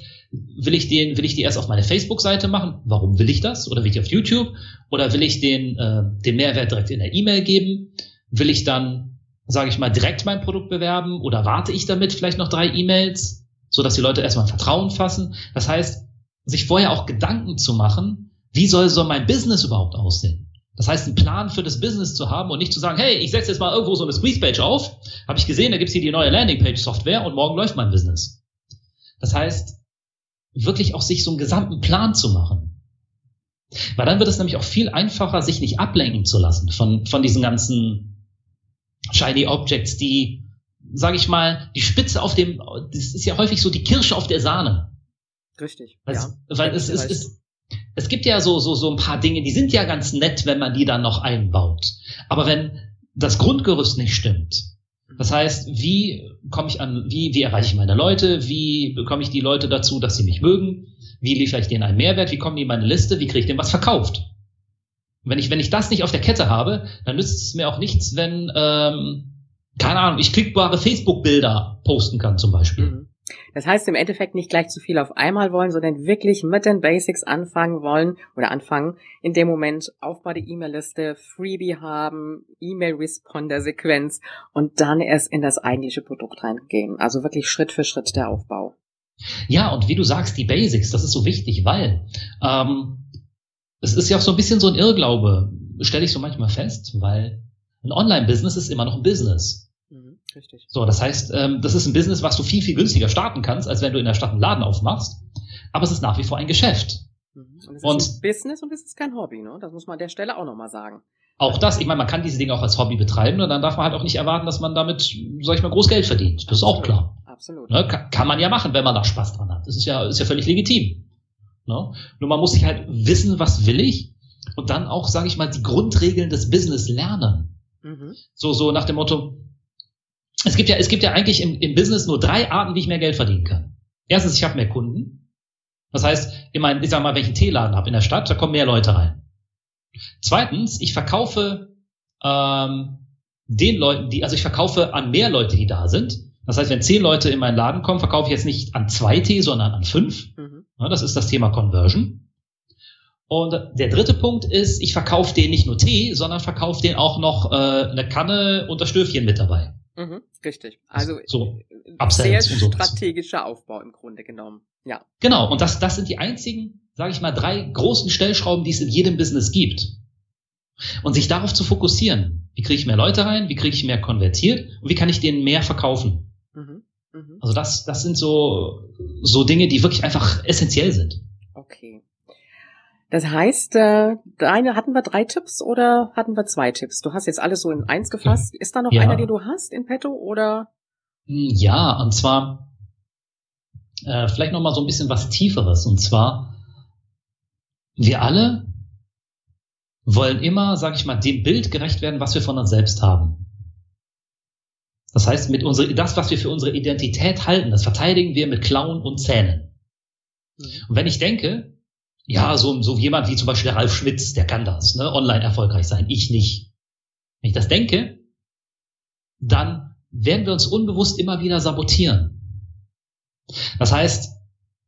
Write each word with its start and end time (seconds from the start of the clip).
will 0.60 0.74
ich 0.74 0.88
den, 0.88 1.16
will 1.16 1.24
ich 1.24 1.34
die 1.34 1.42
erst 1.42 1.58
auf 1.58 1.68
meine 1.68 1.82
Facebook-Seite 1.82 2.48
machen? 2.48 2.80
Warum 2.84 3.18
will 3.18 3.30
ich 3.30 3.40
das? 3.40 3.70
Oder 3.70 3.84
will 3.84 3.90
ich 3.90 4.00
auf 4.00 4.06
YouTube? 4.06 4.48
Oder 4.90 5.12
will 5.12 5.22
ich 5.22 5.40
den, 5.40 5.78
äh, 5.78 6.02
den 6.24 6.36
Mehrwert 6.36 6.70
direkt 6.70 6.90
in 6.90 7.00
der 7.00 7.14
E-Mail 7.14 7.42
geben? 7.42 7.94
Will 8.30 8.50
ich 8.50 8.64
dann, 8.64 9.18
sage 9.46 9.70
ich 9.70 9.78
mal, 9.78 9.90
direkt 9.90 10.24
mein 10.24 10.40
Produkt 10.40 10.70
bewerben? 10.70 11.20
Oder 11.20 11.44
warte 11.44 11.72
ich 11.72 11.86
damit 11.86 12.12
vielleicht 12.12 12.38
noch 12.38 12.48
drei 12.48 12.68
E-Mails? 12.68 13.44
so 13.74 13.82
dass 13.82 13.96
die 13.96 14.00
Leute 14.00 14.20
erstmal 14.20 14.46
Vertrauen 14.46 14.90
fassen. 14.90 15.34
Das 15.52 15.68
heißt, 15.68 16.06
sich 16.44 16.66
vorher 16.66 16.92
auch 16.92 17.06
Gedanken 17.06 17.58
zu 17.58 17.74
machen, 17.74 18.30
wie 18.52 18.68
soll 18.68 18.88
so 18.88 19.02
mein 19.02 19.26
Business 19.26 19.64
überhaupt 19.64 19.96
aussehen? 19.96 20.52
Das 20.76 20.86
heißt, 20.86 21.06
einen 21.06 21.16
Plan 21.16 21.50
für 21.50 21.64
das 21.64 21.80
Business 21.80 22.14
zu 22.14 22.30
haben 22.30 22.50
und 22.50 22.58
nicht 22.58 22.72
zu 22.72 22.78
sagen, 22.78 22.98
hey, 22.98 23.16
ich 23.16 23.32
setze 23.32 23.50
jetzt 23.50 23.58
mal 23.58 23.72
irgendwo 23.72 23.96
so 23.96 24.04
eine 24.04 24.12
Squeeze-Page 24.12 24.60
auf, 24.60 24.96
habe 25.26 25.40
ich 25.40 25.46
gesehen, 25.46 25.72
da 25.72 25.78
gibt's 25.78 25.92
hier 25.92 26.02
die 26.02 26.12
neue 26.12 26.30
Landingpage-Software 26.30 27.26
und 27.26 27.34
morgen 27.34 27.56
läuft 27.56 27.74
mein 27.74 27.90
Business. 27.90 28.44
Das 29.18 29.34
heißt, 29.34 29.76
wirklich 30.54 30.94
auch 30.94 31.02
sich 31.02 31.24
so 31.24 31.30
einen 31.30 31.38
gesamten 31.38 31.80
Plan 31.80 32.14
zu 32.14 32.30
machen. 32.30 32.80
Weil 33.96 34.06
dann 34.06 34.18
wird 34.18 34.28
es 34.28 34.38
nämlich 34.38 34.56
auch 34.56 34.62
viel 34.62 34.88
einfacher, 34.88 35.42
sich 35.42 35.60
nicht 35.60 35.80
ablenken 35.80 36.24
zu 36.24 36.38
lassen 36.38 36.70
von, 36.70 37.06
von 37.06 37.22
diesen 37.22 37.42
ganzen 37.42 38.28
shiny 39.10 39.46
Objects, 39.46 39.96
die 39.96 40.44
sage 40.92 41.16
ich 41.16 41.28
mal, 41.28 41.70
die 41.74 41.80
Spitze 41.80 42.22
auf 42.22 42.34
dem, 42.34 42.60
das 42.92 43.14
ist 43.14 43.24
ja 43.24 43.36
häufig 43.36 43.60
so 43.60 43.70
die 43.70 43.82
Kirsche 43.82 44.16
auf 44.16 44.26
der 44.26 44.40
Sahne. 44.40 44.92
Richtig. 45.60 45.98
Weil, 46.04 46.14
ja. 46.14 46.32
weil 46.48 46.74
es, 46.74 46.88
es, 46.88 47.04
es, 47.04 47.42
es 47.94 48.08
gibt 48.08 48.26
ja 48.26 48.40
so, 48.40 48.58
so, 48.58 48.74
so 48.74 48.90
ein 48.90 48.96
paar 48.96 49.20
Dinge, 49.20 49.42
die 49.42 49.50
sind 49.50 49.72
ja 49.72 49.84
ganz 49.84 50.12
nett, 50.12 50.46
wenn 50.46 50.58
man 50.58 50.74
die 50.74 50.84
dann 50.84 51.02
noch 51.02 51.22
einbaut. 51.22 51.86
Aber 52.28 52.46
wenn 52.46 52.80
das 53.14 53.38
Grundgerüst 53.38 53.98
nicht 53.98 54.14
stimmt, 54.14 54.73
das 55.18 55.32
heißt, 55.32 55.68
wie 55.68 56.30
komme 56.50 56.68
ich 56.68 56.80
an, 56.80 57.04
wie, 57.08 57.34
wie 57.34 57.42
erreiche 57.42 57.68
ich 57.68 57.74
meine 57.76 57.94
Leute, 57.94 58.48
wie 58.48 58.94
bekomme 58.94 59.22
ich 59.22 59.30
die 59.30 59.40
Leute 59.40 59.68
dazu, 59.68 60.00
dass 60.00 60.16
sie 60.16 60.24
mich 60.24 60.40
mögen, 60.40 60.88
wie 61.20 61.34
liefere 61.34 61.60
ich 61.60 61.68
denen 61.68 61.82
einen 61.82 61.96
Mehrwert, 61.96 62.30
wie 62.30 62.38
kommen 62.38 62.56
die 62.56 62.62
in 62.62 62.68
meine 62.68 62.86
Liste, 62.86 63.20
wie 63.20 63.26
kriege 63.26 63.40
ich 63.40 63.46
denen 63.46 63.58
was 63.58 63.70
verkauft. 63.70 64.22
wenn 65.24 65.38
ich, 65.38 65.48
wenn 65.50 65.60
ich 65.60 65.70
das 65.70 65.90
nicht 65.90 66.02
auf 66.02 66.10
der 66.10 66.20
Kette 66.20 66.50
habe, 66.50 66.86
dann 67.06 67.16
nützt 67.16 67.42
es 67.42 67.54
mir 67.54 67.68
auch 67.68 67.78
nichts, 67.78 68.14
wenn, 68.14 68.52
ähm, 68.54 69.46
keine 69.78 70.00
Ahnung, 70.00 70.18
ich 70.18 70.32
klickbare 70.32 70.78
Facebook-Bilder 70.78 71.80
posten 71.84 72.18
kann 72.18 72.38
zum 72.38 72.52
Beispiel. 72.52 72.86
Mhm. 72.86 73.08
Das 73.54 73.66
heißt 73.66 73.88
im 73.88 73.94
Endeffekt 73.94 74.34
nicht 74.34 74.50
gleich 74.50 74.68
zu 74.68 74.80
viel 74.80 74.98
auf 74.98 75.16
einmal 75.16 75.50
wollen, 75.52 75.70
sondern 75.70 76.04
wirklich 76.04 76.42
mit 76.42 76.66
den 76.66 76.80
Basics 76.80 77.22
anfangen 77.22 77.80
wollen 77.80 78.16
oder 78.36 78.50
anfangen. 78.50 78.96
In 79.22 79.32
dem 79.32 79.48
Moment 79.48 79.92
Aufbau 80.00 80.34
der 80.34 80.46
E-Mail-Liste, 80.46 81.14
Freebie 81.14 81.76
haben, 81.76 82.44
E-Mail-Responder-Sequenz 82.60 84.20
und 84.52 84.80
dann 84.80 85.00
erst 85.00 85.32
in 85.32 85.40
das 85.40 85.58
eigentliche 85.58 86.02
Produkt 86.02 86.42
reingehen. 86.44 86.98
Also 86.98 87.22
wirklich 87.22 87.48
Schritt 87.48 87.72
für 87.72 87.84
Schritt 87.84 88.14
der 88.14 88.28
Aufbau. 88.28 88.74
Ja, 89.48 89.72
und 89.72 89.88
wie 89.88 89.94
du 89.94 90.02
sagst, 90.02 90.36
die 90.36 90.44
Basics, 90.44 90.90
das 90.90 91.04
ist 91.04 91.12
so 91.12 91.24
wichtig, 91.24 91.64
weil 91.64 92.06
ähm, 92.42 93.10
es 93.80 93.94
ist 93.94 94.08
ja 94.10 94.16
auch 94.16 94.22
so 94.22 94.32
ein 94.32 94.36
bisschen 94.36 94.60
so 94.60 94.68
ein 94.68 94.74
Irrglaube, 94.74 95.52
stelle 95.80 96.04
ich 96.04 96.12
so 96.12 96.18
manchmal 96.18 96.48
fest, 96.48 96.96
weil 97.00 97.42
ein 97.84 97.92
Online-Business 97.92 98.56
ist 98.56 98.70
immer 98.70 98.84
noch 98.84 98.96
ein 98.96 99.02
Business. 99.02 99.63
Richtig. 100.34 100.66
So, 100.68 100.84
das 100.84 101.00
heißt, 101.00 101.32
ähm, 101.34 101.60
das 101.60 101.74
ist 101.74 101.86
ein 101.86 101.92
Business, 101.92 102.22
was 102.22 102.36
du 102.36 102.42
viel, 102.42 102.62
viel 102.62 102.74
günstiger 102.74 103.08
starten 103.08 103.42
kannst, 103.42 103.68
als 103.68 103.82
wenn 103.82 103.92
du 103.92 103.98
in 103.98 104.04
der 104.04 104.14
Stadt 104.14 104.30
einen 104.30 104.40
Laden 104.40 104.64
aufmachst. 104.64 105.22
Aber 105.72 105.84
es 105.84 105.90
ist 105.90 106.02
nach 106.02 106.18
wie 106.18 106.24
vor 106.24 106.38
ein 106.38 106.46
Geschäft. 106.46 107.00
Mhm. 107.34 107.60
Und 107.68 107.76
es 107.76 107.82
ist 107.82 107.84
und, 107.84 108.02
ein 108.02 108.20
Business 108.20 108.62
und 108.62 108.72
es 108.72 108.82
ist 108.82 108.96
kein 108.96 109.14
Hobby, 109.14 109.42
ne? 109.42 109.58
Das 109.60 109.72
muss 109.72 109.86
man 109.86 109.94
an 109.94 109.98
der 109.98 110.08
Stelle 110.08 110.36
auch 110.36 110.44
nochmal 110.44 110.68
sagen. 110.68 111.02
Auch 111.36 111.58
das, 111.58 111.80
ich 111.80 111.86
meine, 111.86 111.98
man 111.98 112.06
kann 112.06 112.22
diese 112.22 112.38
Dinge 112.38 112.54
auch 112.54 112.62
als 112.62 112.78
Hobby 112.78 112.96
betreiben 112.96 113.40
und 113.40 113.48
dann 113.48 113.60
darf 113.60 113.76
man 113.76 113.86
halt 113.86 113.94
auch 113.94 114.04
nicht 114.04 114.14
erwarten, 114.14 114.46
dass 114.46 114.60
man 114.60 114.74
damit, 114.74 115.00
sag 115.42 115.56
ich 115.56 115.62
mal, 115.62 115.70
groß 115.70 115.88
Geld 115.88 116.06
verdient. 116.06 116.48
Das 116.48 116.58
ist 116.58 116.62
auch 116.62 116.82
klar. 116.82 117.16
Absolut. 117.26 117.70
Ne? 117.70 117.88
Kann, 117.88 118.10
kann, 118.10 118.28
man 118.28 118.38
ja 118.38 118.48
machen, 118.48 118.72
wenn 118.72 118.84
man 118.84 118.94
da 118.94 119.02
Spaß 119.02 119.36
dran 119.36 119.50
hat. 119.50 119.66
Das 119.66 119.76
ist 119.76 119.84
ja, 119.84 120.04
ist 120.04 120.20
ja 120.20 120.26
völlig 120.26 120.46
legitim. 120.46 121.10
Ne? 121.66 121.92
Nur 122.20 122.28
man 122.28 122.38
muss 122.38 122.52
sich 122.52 122.64
halt 122.64 122.86
wissen, 122.88 123.40
was 123.40 123.66
will 123.66 123.80
ich 123.80 124.14
und 124.54 124.70
dann 124.70 124.86
auch, 124.86 125.08
sage 125.08 125.26
ich 125.26 125.36
mal, 125.36 125.50
die 125.50 125.62
Grundregeln 125.62 126.30
des 126.30 126.50
Business 126.50 126.88
lernen. 126.88 127.58
Mhm. 127.82 128.14
So, 128.34 128.52
so 128.52 128.70
nach 128.70 128.84
dem 128.84 128.96
Motto, 128.96 129.36
es 130.44 130.56
gibt 130.56 130.68
ja, 130.68 130.76
es 130.76 130.88
gibt 130.88 131.02
ja 131.02 131.12
eigentlich 131.12 131.42
im, 131.42 131.58
im 131.60 131.74
Business 131.74 132.06
nur 132.06 132.20
drei 132.20 132.50
Arten, 132.50 132.74
wie 132.74 132.80
ich 132.80 132.86
mehr 132.86 132.98
Geld 132.98 133.16
verdienen 133.16 133.44
kann. 133.44 133.76
Erstens, 134.08 134.36
ich 134.36 134.44
habe 134.44 134.56
mehr 134.56 134.68
Kunden. 134.68 135.30
Das 135.92 136.04
heißt, 136.04 136.32
ich, 136.52 136.60
mein, 136.60 136.82
ich 136.82 136.90
sag 136.90 137.02
mal, 137.02 137.14
wenn 137.14 137.22
ich 137.22 137.28
einen 137.28 137.36
Teeladen 137.36 137.76
habe 137.76 137.88
in 137.88 137.94
der 137.94 138.00
Stadt, 138.00 138.28
da 138.28 138.34
kommen 138.34 138.52
mehr 138.52 138.66
Leute 138.66 138.94
rein. 138.94 139.22
Zweitens, 140.20 140.80
ich 140.80 140.92
verkaufe 140.92 141.76
ähm, 142.22 142.98
den 143.46 143.76
Leuten, 143.76 144.10
die, 144.10 144.24
also 144.24 144.34
ich 144.34 144.42
verkaufe 144.42 144.92
an 144.92 145.10
mehr 145.10 145.30
Leute, 145.30 145.56
die 145.56 145.66
da 145.66 145.88
sind. 145.88 146.18
Das 146.46 146.58
heißt, 146.58 146.70
wenn 146.70 146.82
zehn 146.82 147.00
Leute 147.00 147.30
in 147.30 147.38
meinen 147.38 147.56
Laden 147.56 147.82
kommen, 147.82 148.00
verkaufe 148.00 148.28
ich 148.28 148.32
jetzt 148.32 148.44
nicht 148.44 148.74
an 148.74 148.88
zwei 148.88 149.20
Tee, 149.20 149.40
sondern 149.40 149.72
an 149.72 149.84
fünf. 149.84 150.36
Mhm. 150.36 150.66
Ja, 150.78 150.88
das 150.88 151.02
ist 151.02 151.16
das 151.16 151.28
Thema 151.28 151.50
Conversion. 151.50 152.28
Und 153.26 153.54
der 153.74 153.88
dritte 153.88 154.14
Punkt 154.14 154.44
ist, 154.44 154.82
ich 154.82 154.92
verkaufe 154.92 155.34
denen 155.34 155.50
nicht 155.50 155.66
nur 155.66 155.78
Tee, 155.78 156.12
sondern 156.12 156.40
verkaufe 156.40 156.82
denen 156.82 156.96
auch 156.96 157.18
noch 157.18 157.50
äh, 157.52 157.54
eine 157.54 158.08
Kanne 158.08 158.66
und 158.68 158.80
das 158.80 158.90
Stöfchen 158.90 159.24
mit 159.24 159.38
dabei. 159.38 159.74
Mhm, 159.96 160.22
richtig. 160.44 160.80
Also 160.88 161.18
so, 161.26 161.60
äh, 161.68 162.10
sehr 162.10 162.42
strategischer 162.42 163.46
Aufbau 163.46 163.80
im 163.80 163.92
Grunde 163.92 164.24
genommen. 164.24 164.62
Ja. 164.84 165.04
Genau. 165.20 165.50
Und 165.50 165.60
das, 165.60 165.78
das 165.78 165.96
sind 165.96 166.08
die 166.08 166.18
einzigen, 166.18 166.88
sage 166.94 167.12
ich 167.12 167.20
mal, 167.20 167.32
drei 167.32 167.62
großen 167.62 168.10
Stellschrauben, 168.10 168.64
die 168.64 168.70
es 168.70 168.80
in 168.80 168.88
jedem 168.88 169.16
Business 169.16 169.52
gibt. 169.52 169.86
Und 171.04 171.14
sich 171.14 171.28
darauf 171.28 171.54
zu 171.54 171.62
fokussieren. 171.62 172.50
Wie 172.54 172.62
kriege 172.62 172.78
ich 172.78 172.86
mehr 172.86 172.96
Leute 172.96 173.24
rein? 173.24 173.48
Wie 173.48 173.54
kriege 173.54 173.76
ich 173.76 173.84
mehr 173.84 174.00
konvertiert? 174.00 174.68
Und 174.82 174.90
wie 174.90 174.96
kann 174.96 175.08
ich 175.08 175.20
denen 175.20 175.44
mehr 175.44 175.62
verkaufen? 175.62 176.32
Mhm. 176.52 176.82
Mhm. 177.12 177.38
Also 177.40 177.54
das, 177.54 177.84
das 177.84 178.02
sind 178.02 178.18
so, 178.18 178.90
so 179.22 179.44
Dinge, 179.44 179.68
die 179.68 179.82
wirklich 179.82 180.02
einfach 180.02 180.44
essentiell 180.44 180.92
sind. 180.92 181.23
Das 183.10 183.26
heißt, 183.26 183.76
äh, 183.76 184.16
deine, 184.38 184.74
hatten 184.74 184.92
wir 184.92 185.02
drei 185.02 185.24
Tipps 185.24 185.62
oder 185.62 186.10
hatten 186.14 186.36
wir 186.36 186.46
zwei 186.46 186.72
Tipps? 186.72 187.00
Du 187.00 187.12
hast 187.12 187.26
jetzt 187.26 187.40
alles 187.40 187.62
so 187.62 187.70
in 187.70 187.84
eins 187.84 188.10
gefasst. 188.10 188.54
Ist 188.54 188.74
da 188.74 188.82
noch 188.82 188.92
ja. 188.92 189.02
einer, 189.02 189.16
den 189.16 189.28
du 189.28 189.40
hast 189.40 189.72
in 189.72 189.86
petto 189.86 190.12
oder? 190.12 190.68
Hm, 191.26 191.50
ja, 191.54 192.00
und 192.00 192.12
zwar 192.12 192.74
äh, 194.04 194.28
vielleicht 194.28 194.52
noch 194.52 194.60
mal 194.60 194.74
so 194.74 194.80
ein 194.80 194.86
bisschen 194.86 195.08
was 195.08 195.30
Tieferes. 195.30 195.86
Und 195.86 195.98
zwar, 196.00 196.54
wir 197.94 198.22
alle 198.22 198.66
wollen 200.04 200.42
immer, 200.42 200.76
sage 200.76 200.96
ich 200.96 201.06
mal, 201.06 201.16
dem 201.16 201.42
Bild 201.42 201.70
gerecht 201.70 202.02
werden, 202.02 202.20
was 202.20 202.34
wir 202.34 202.42
von 202.42 202.58
uns 202.58 202.70
selbst 202.70 203.02
haben. 203.02 203.46
Das 205.12 205.28
heißt, 205.28 205.50
mit 205.50 205.62
unsere, 205.62 205.94
das, 205.94 206.16
was 206.16 206.30
wir 206.30 206.38
für 206.38 206.50
unsere 206.50 206.76
Identität 206.76 207.46
halten, 207.46 207.70
das 207.70 207.84
verteidigen 207.84 208.34
wir 208.34 208.48
mit 208.48 208.62
Klauen 208.62 209.00
und 209.00 209.18
Zähnen. 209.18 209.72
Mhm. 210.58 210.66
Und 210.88 210.96
wenn 210.96 211.06
ich 211.06 211.18
denke, 211.18 211.73
ja, 212.26 212.56
so, 212.56 212.80
so 212.82 212.98
jemand 212.98 213.28
wie 213.28 213.36
zum 213.36 213.46
Beispiel 213.46 213.70
der 213.70 213.76
Ralf 213.76 213.94
Schmitz, 213.94 214.32
der 214.32 214.46
kann 214.46 214.64
das, 214.64 214.94
ne, 214.94 215.12
online 215.12 215.42
erfolgreich 215.42 215.86
sein, 215.86 216.06
ich 216.08 216.30
nicht. 216.30 216.72
Wenn 217.40 217.48
ich 217.48 217.54
das 217.54 217.68
denke, 217.68 218.18
dann 219.40 219.96
werden 220.10 220.46
wir 220.46 220.52
uns 220.52 220.66
unbewusst 220.66 221.18
immer 221.18 221.40
wieder 221.40 221.60
sabotieren. 221.60 222.62
Das 223.78 223.92
heißt, 223.92 224.32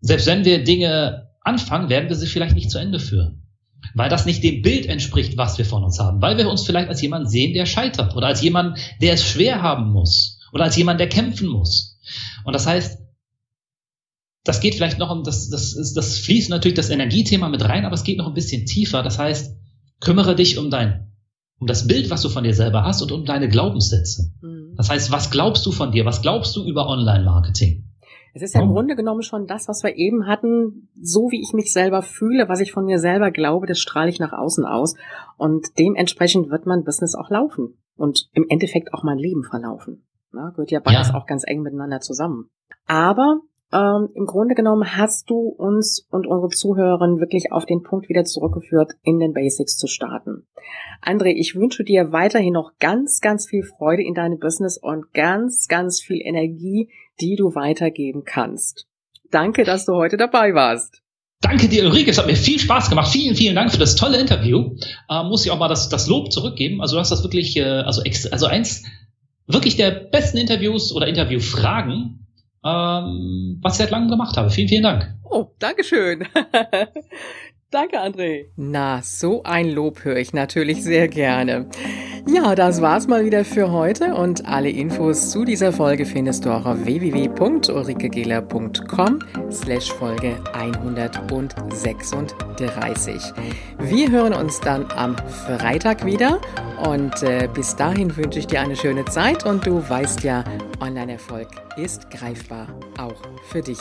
selbst 0.01 0.27
wenn 0.27 0.45
wir 0.45 0.65
Dinge 0.65 1.31
anfangen, 1.43 1.91
werden 1.91 2.09
wir 2.09 2.17
sie 2.17 2.27
vielleicht 2.27 2.55
nicht 2.55 2.71
zu 2.71 2.79
Ende 2.79 2.99
führen. 2.99 3.43
Weil 3.95 4.09
das 4.09 4.27
nicht 4.27 4.43
dem 4.43 4.63
Bild 4.63 4.87
entspricht, 4.87 5.37
was 5.37 5.59
wir 5.59 5.65
von 5.65 5.85
uns 5.85 6.01
haben. 6.01 6.23
Weil 6.23 6.39
wir 6.39 6.49
uns 6.49 6.65
vielleicht 6.65 6.89
als 6.89 7.03
jemand 7.03 7.31
sehen, 7.31 7.55
der 7.55 7.67
scheitert. 7.67 8.17
Oder 8.17 8.29
als 8.29 8.43
jemand, 8.43 8.79
der 9.01 9.13
es 9.13 9.25
schwer 9.25 9.63
haben 9.63 9.93
muss. 9.93 10.41
Oder 10.53 10.65
als 10.65 10.77
jemand, 10.77 10.99
der 10.99 11.09
kämpfen 11.09 11.49
muss. 11.49 11.99
Und 12.45 12.53
das 12.53 12.67
heißt, 12.67 12.99
das 14.47 14.61
geht 14.61 14.77
vielleicht 14.77 14.99
noch 14.99 15.11
um, 15.11 15.25
das, 15.25 15.51
das, 15.51 15.75
ist, 15.75 15.95
das 15.97 16.19
fließt 16.19 16.51
natürlich 16.51 16.77
das 16.77 16.91
Energiethema 16.91 17.49
mit 17.49 17.65
rein, 17.65 17.85
aber 17.85 17.95
es 17.95 18.05
geht 18.05 18.19
noch 18.19 18.29
ein 18.29 18.35
bisschen 18.35 18.65
tiefer. 18.65 19.03
Das 19.03 19.19
heißt, 19.19 19.57
kümmere 20.01 20.37
dich 20.37 20.57
um 20.57 20.71
dein, 20.71 21.13
um 21.59 21.67
das 21.67 21.89
Bild, 21.89 22.11
was 22.11 22.23
du 22.23 22.29
von 22.29 22.45
dir 22.45 22.55
selber 22.55 22.85
hast 22.85 23.03
und 23.03 23.11
um 23.11 23.25
deine 23.25 23.49
Glaubenssätze. 23.49 24.31
Mhm. 24.41 24.75
Das 24.77 24.89
heißt, 24.89 25.11
was 25.11 25.31
glaubst 25.31 25.67
du 25.67 25.73
von 25.73 25.91
dir? 25.91 26.05
Was 26.05 26.23
glaubst 26.23 26.55
du 26.55 26.65
über 26.65 26.89
Online-Marketing? 26.89 27.85
Es 28.35 28.43
ist 28.43 28.55
ja 28.55 28.61
im 28.61 28.69
Grunde 28.69 28.97
genommen 28.97 29.23
schon 29.23 29.47
das, 29.47 29.67
was 29.67 29.83
wir 29.83 29.97
eben 29.97 30.27
hatten, 30.27 30.91
so 31.01 31.31
wie 31.31 31.41
ich 31.41 31.55
mich 31.55 31.73
selber 31.73 32.03
fühle, 32.03 32.51
was 32.51 32.61
ich 32.61 32.71
von 32.71 32.85
mir 32.85 32.99
selber 32.99 33.31
glaube, 33.31 33.67
das 33.67 33.79
strahle 33.79 34.11
ich 34.11 34.21
nach 34.21 34.35
außen 34.35 34.67
aus. 34.67 34.95
Und 35.39 35.67
dementsprechend 35.79 36.51
wird 36.51 36.67
mein 36.67 36.85
Business 36.85 37.15
auch 37.15 37.31
laufen 37.31 37.79
und 37.97 38.29
im 38.33 38.45
Endeffekt 38.51 38.93
auch 38.93 39.03
mein 39.03 39.17
Leben 39.17 39.43
verlaufen. 39.43 40.07
Na, 40.33 40.51
gehört 40.51 40.71
ja 40.71 40.81
beides 40.81 41.09
ja. 41.09 41.15
auch 41.15 41.27
ganz 41.27 41.45
eng 41.47 41.63
miteinander 41.63 42.01
zusammen. 42.01 42.51
Aber 42.87 43.41
ähm, 43.77 44.09
Im 44.15 44.25
Grunde 44.25 44.55
genommen 44.55 44.97
hast 44.97 45.29
du 45.29 45.37
uns 45.37 46.07
und 46.11 46.27
unsere 46.27 46.49
Zuhörerinnen 46.49 47.21
wirklich 47.21 47.53
auf 47.53 47.67
den 47.67 47.83
Punkt 47.83 48.09
wieder 48.09 48.25
zurückgeführt, 48.25 48.93
in 49.03 49.19
den 49.19 49.35
Basics 49.35 49.77
zu 49.77 49.87
starten. 49.87 50.47
André, 51.05 51.35
ich 51.37 51.55
wünsche 51.55 51.85
dir 51.85 52.11
weiterhin 52.11 52.55
noch 52.55 52.73
ganz, 52.81 53.21
ganz 53.21 53.47
viel 53.47 53.63
Freude 53.63 54.03
in 54.03 54.15
deinem 54.15 54.39
Business 54.39 54.79
und 54.79 55.13
ganz, 55.13 55.69
ganz 55.69 56.01
viel 56.01 56.21
Energie, 56.23 56.89
die 57.21 57.37
du 57.37 57.55
weitergeben 57.55 58.23
kannst. 58.25 58.87
Danke, 59.31 59.65
dass 59.65 59.85
du 59.85 59.95
heute 59.95 60.17
dabei 60.17 60.55
warst. 60.55 61.03
Danke 61.43 61.69
dir, 61.69 61.85
Ulrike. 61.85 62.11
Es 62.11 62.19
hat 62.19 62.27
mir 62.27 62.37
viel 62.37 62.59
Spaß 62.59 62.89
gemacht. 62.89 63.13
Vielen, 63.13 63.37
vielen 63.37 63.55
Dank 63.55 63.71
für 63.71 63.79
das 63.79 63.95
tolle 63.95 64.19
Interview. 64.19 64.77
Äh, 65.11 65.25
muss 65.25 65.45
ich 65.45 65.51
auch 65.51 65.59
mal 65.59 65.69
das, 65.69 65.91
das 65.91 66.07
Lob 66.07 66.33
zurückgeben. 66.33 66.81
Also 66.81 66.97
du 66.97 67.01
hast 67.01 67.11
das 67.11 67.23
wirklich, 67.23 67.57
äh, 67.59 67.63
also, 67.63 68.03
also 68.31 68.47
eins 68.47 68.85
wirklich 69.47 69.77
der 69.77 69.91
besten 69.91 70.39
Interviews 70.39 70.93
oder 70.93 71.07
Interviewfragen, 71.07 72.26
ähm, 72.67 73.59
was 73.63 73.75
ich 73.75 73.79
seit 73.79 73.91
langem 73.91 74.11
gemacht 74.11 74.37
habe. 74.37 74.51
Vielen, 74.51 74.69
vielen 74.69 74.83
Dank. 74.83 75.15
Oh, 75.25 75.47
Dankeschön. 75.59 76.27
Danke, 77.71 78.01
André. 78.01 78.47
Na, 78.57 79.01
so 79.03 79.43
ein 79.43 79.69
Lob 79.69 80.05
höre 80.05 80.19
ich 80.19 80.33
natürlich 80.33 80.85
sehr 80.85 81.09
gerne. 81.09 81.67
Ja, 82.29 82.55
das 82.55 82.81
war's 82.81 83.09
mal 83.09 83.25
wieder 83.25 83.45
für 83.45 83.73
heute 83.73 84.15
und 84.15 84.47
alle 84.47 84.71
Infos 84.71 85.31
zu 85.31 85.45
dieser 85.45 85.73
Folge 85.73 86.07
findest 86.07 86.45
du 86.45 86.51
auch 86.51 86.65
auf 86.65 86.85
www.ulrikegela.com 86.85 89.19
slash 89.51 89.93
Folge 89.93 90.37
136. 90.53 93.33
Wir 93.81 94.11
hören 94.11 94.33
uns 94.33 94.61
dann 94.61 94.87
am 94.97 95.17
Freitag 95.17 96.07
wieder 96.07 96.41
und 96.85 97.21
äh, 97.25 97.49
bis 97.53 97.75
dahin 97.75 98.17
wünsche 98.17 98.39
ich 98.39 98.47
dir 98.47 98.61
eine 98.61 98.77
schöne 98.77 99.05
Zeit 99.07 99.45
und 99.45 99.67
du 99.67 99.83
weißt 99.89 100.23
ja, 100.23 100.45
Online-Erfolg 100.81 101.49
ist 101.77 102.09
greifbar, 102.11 102.69
auch 102.99 103.21
für 103.49 103.63
dich. 103.63 103.81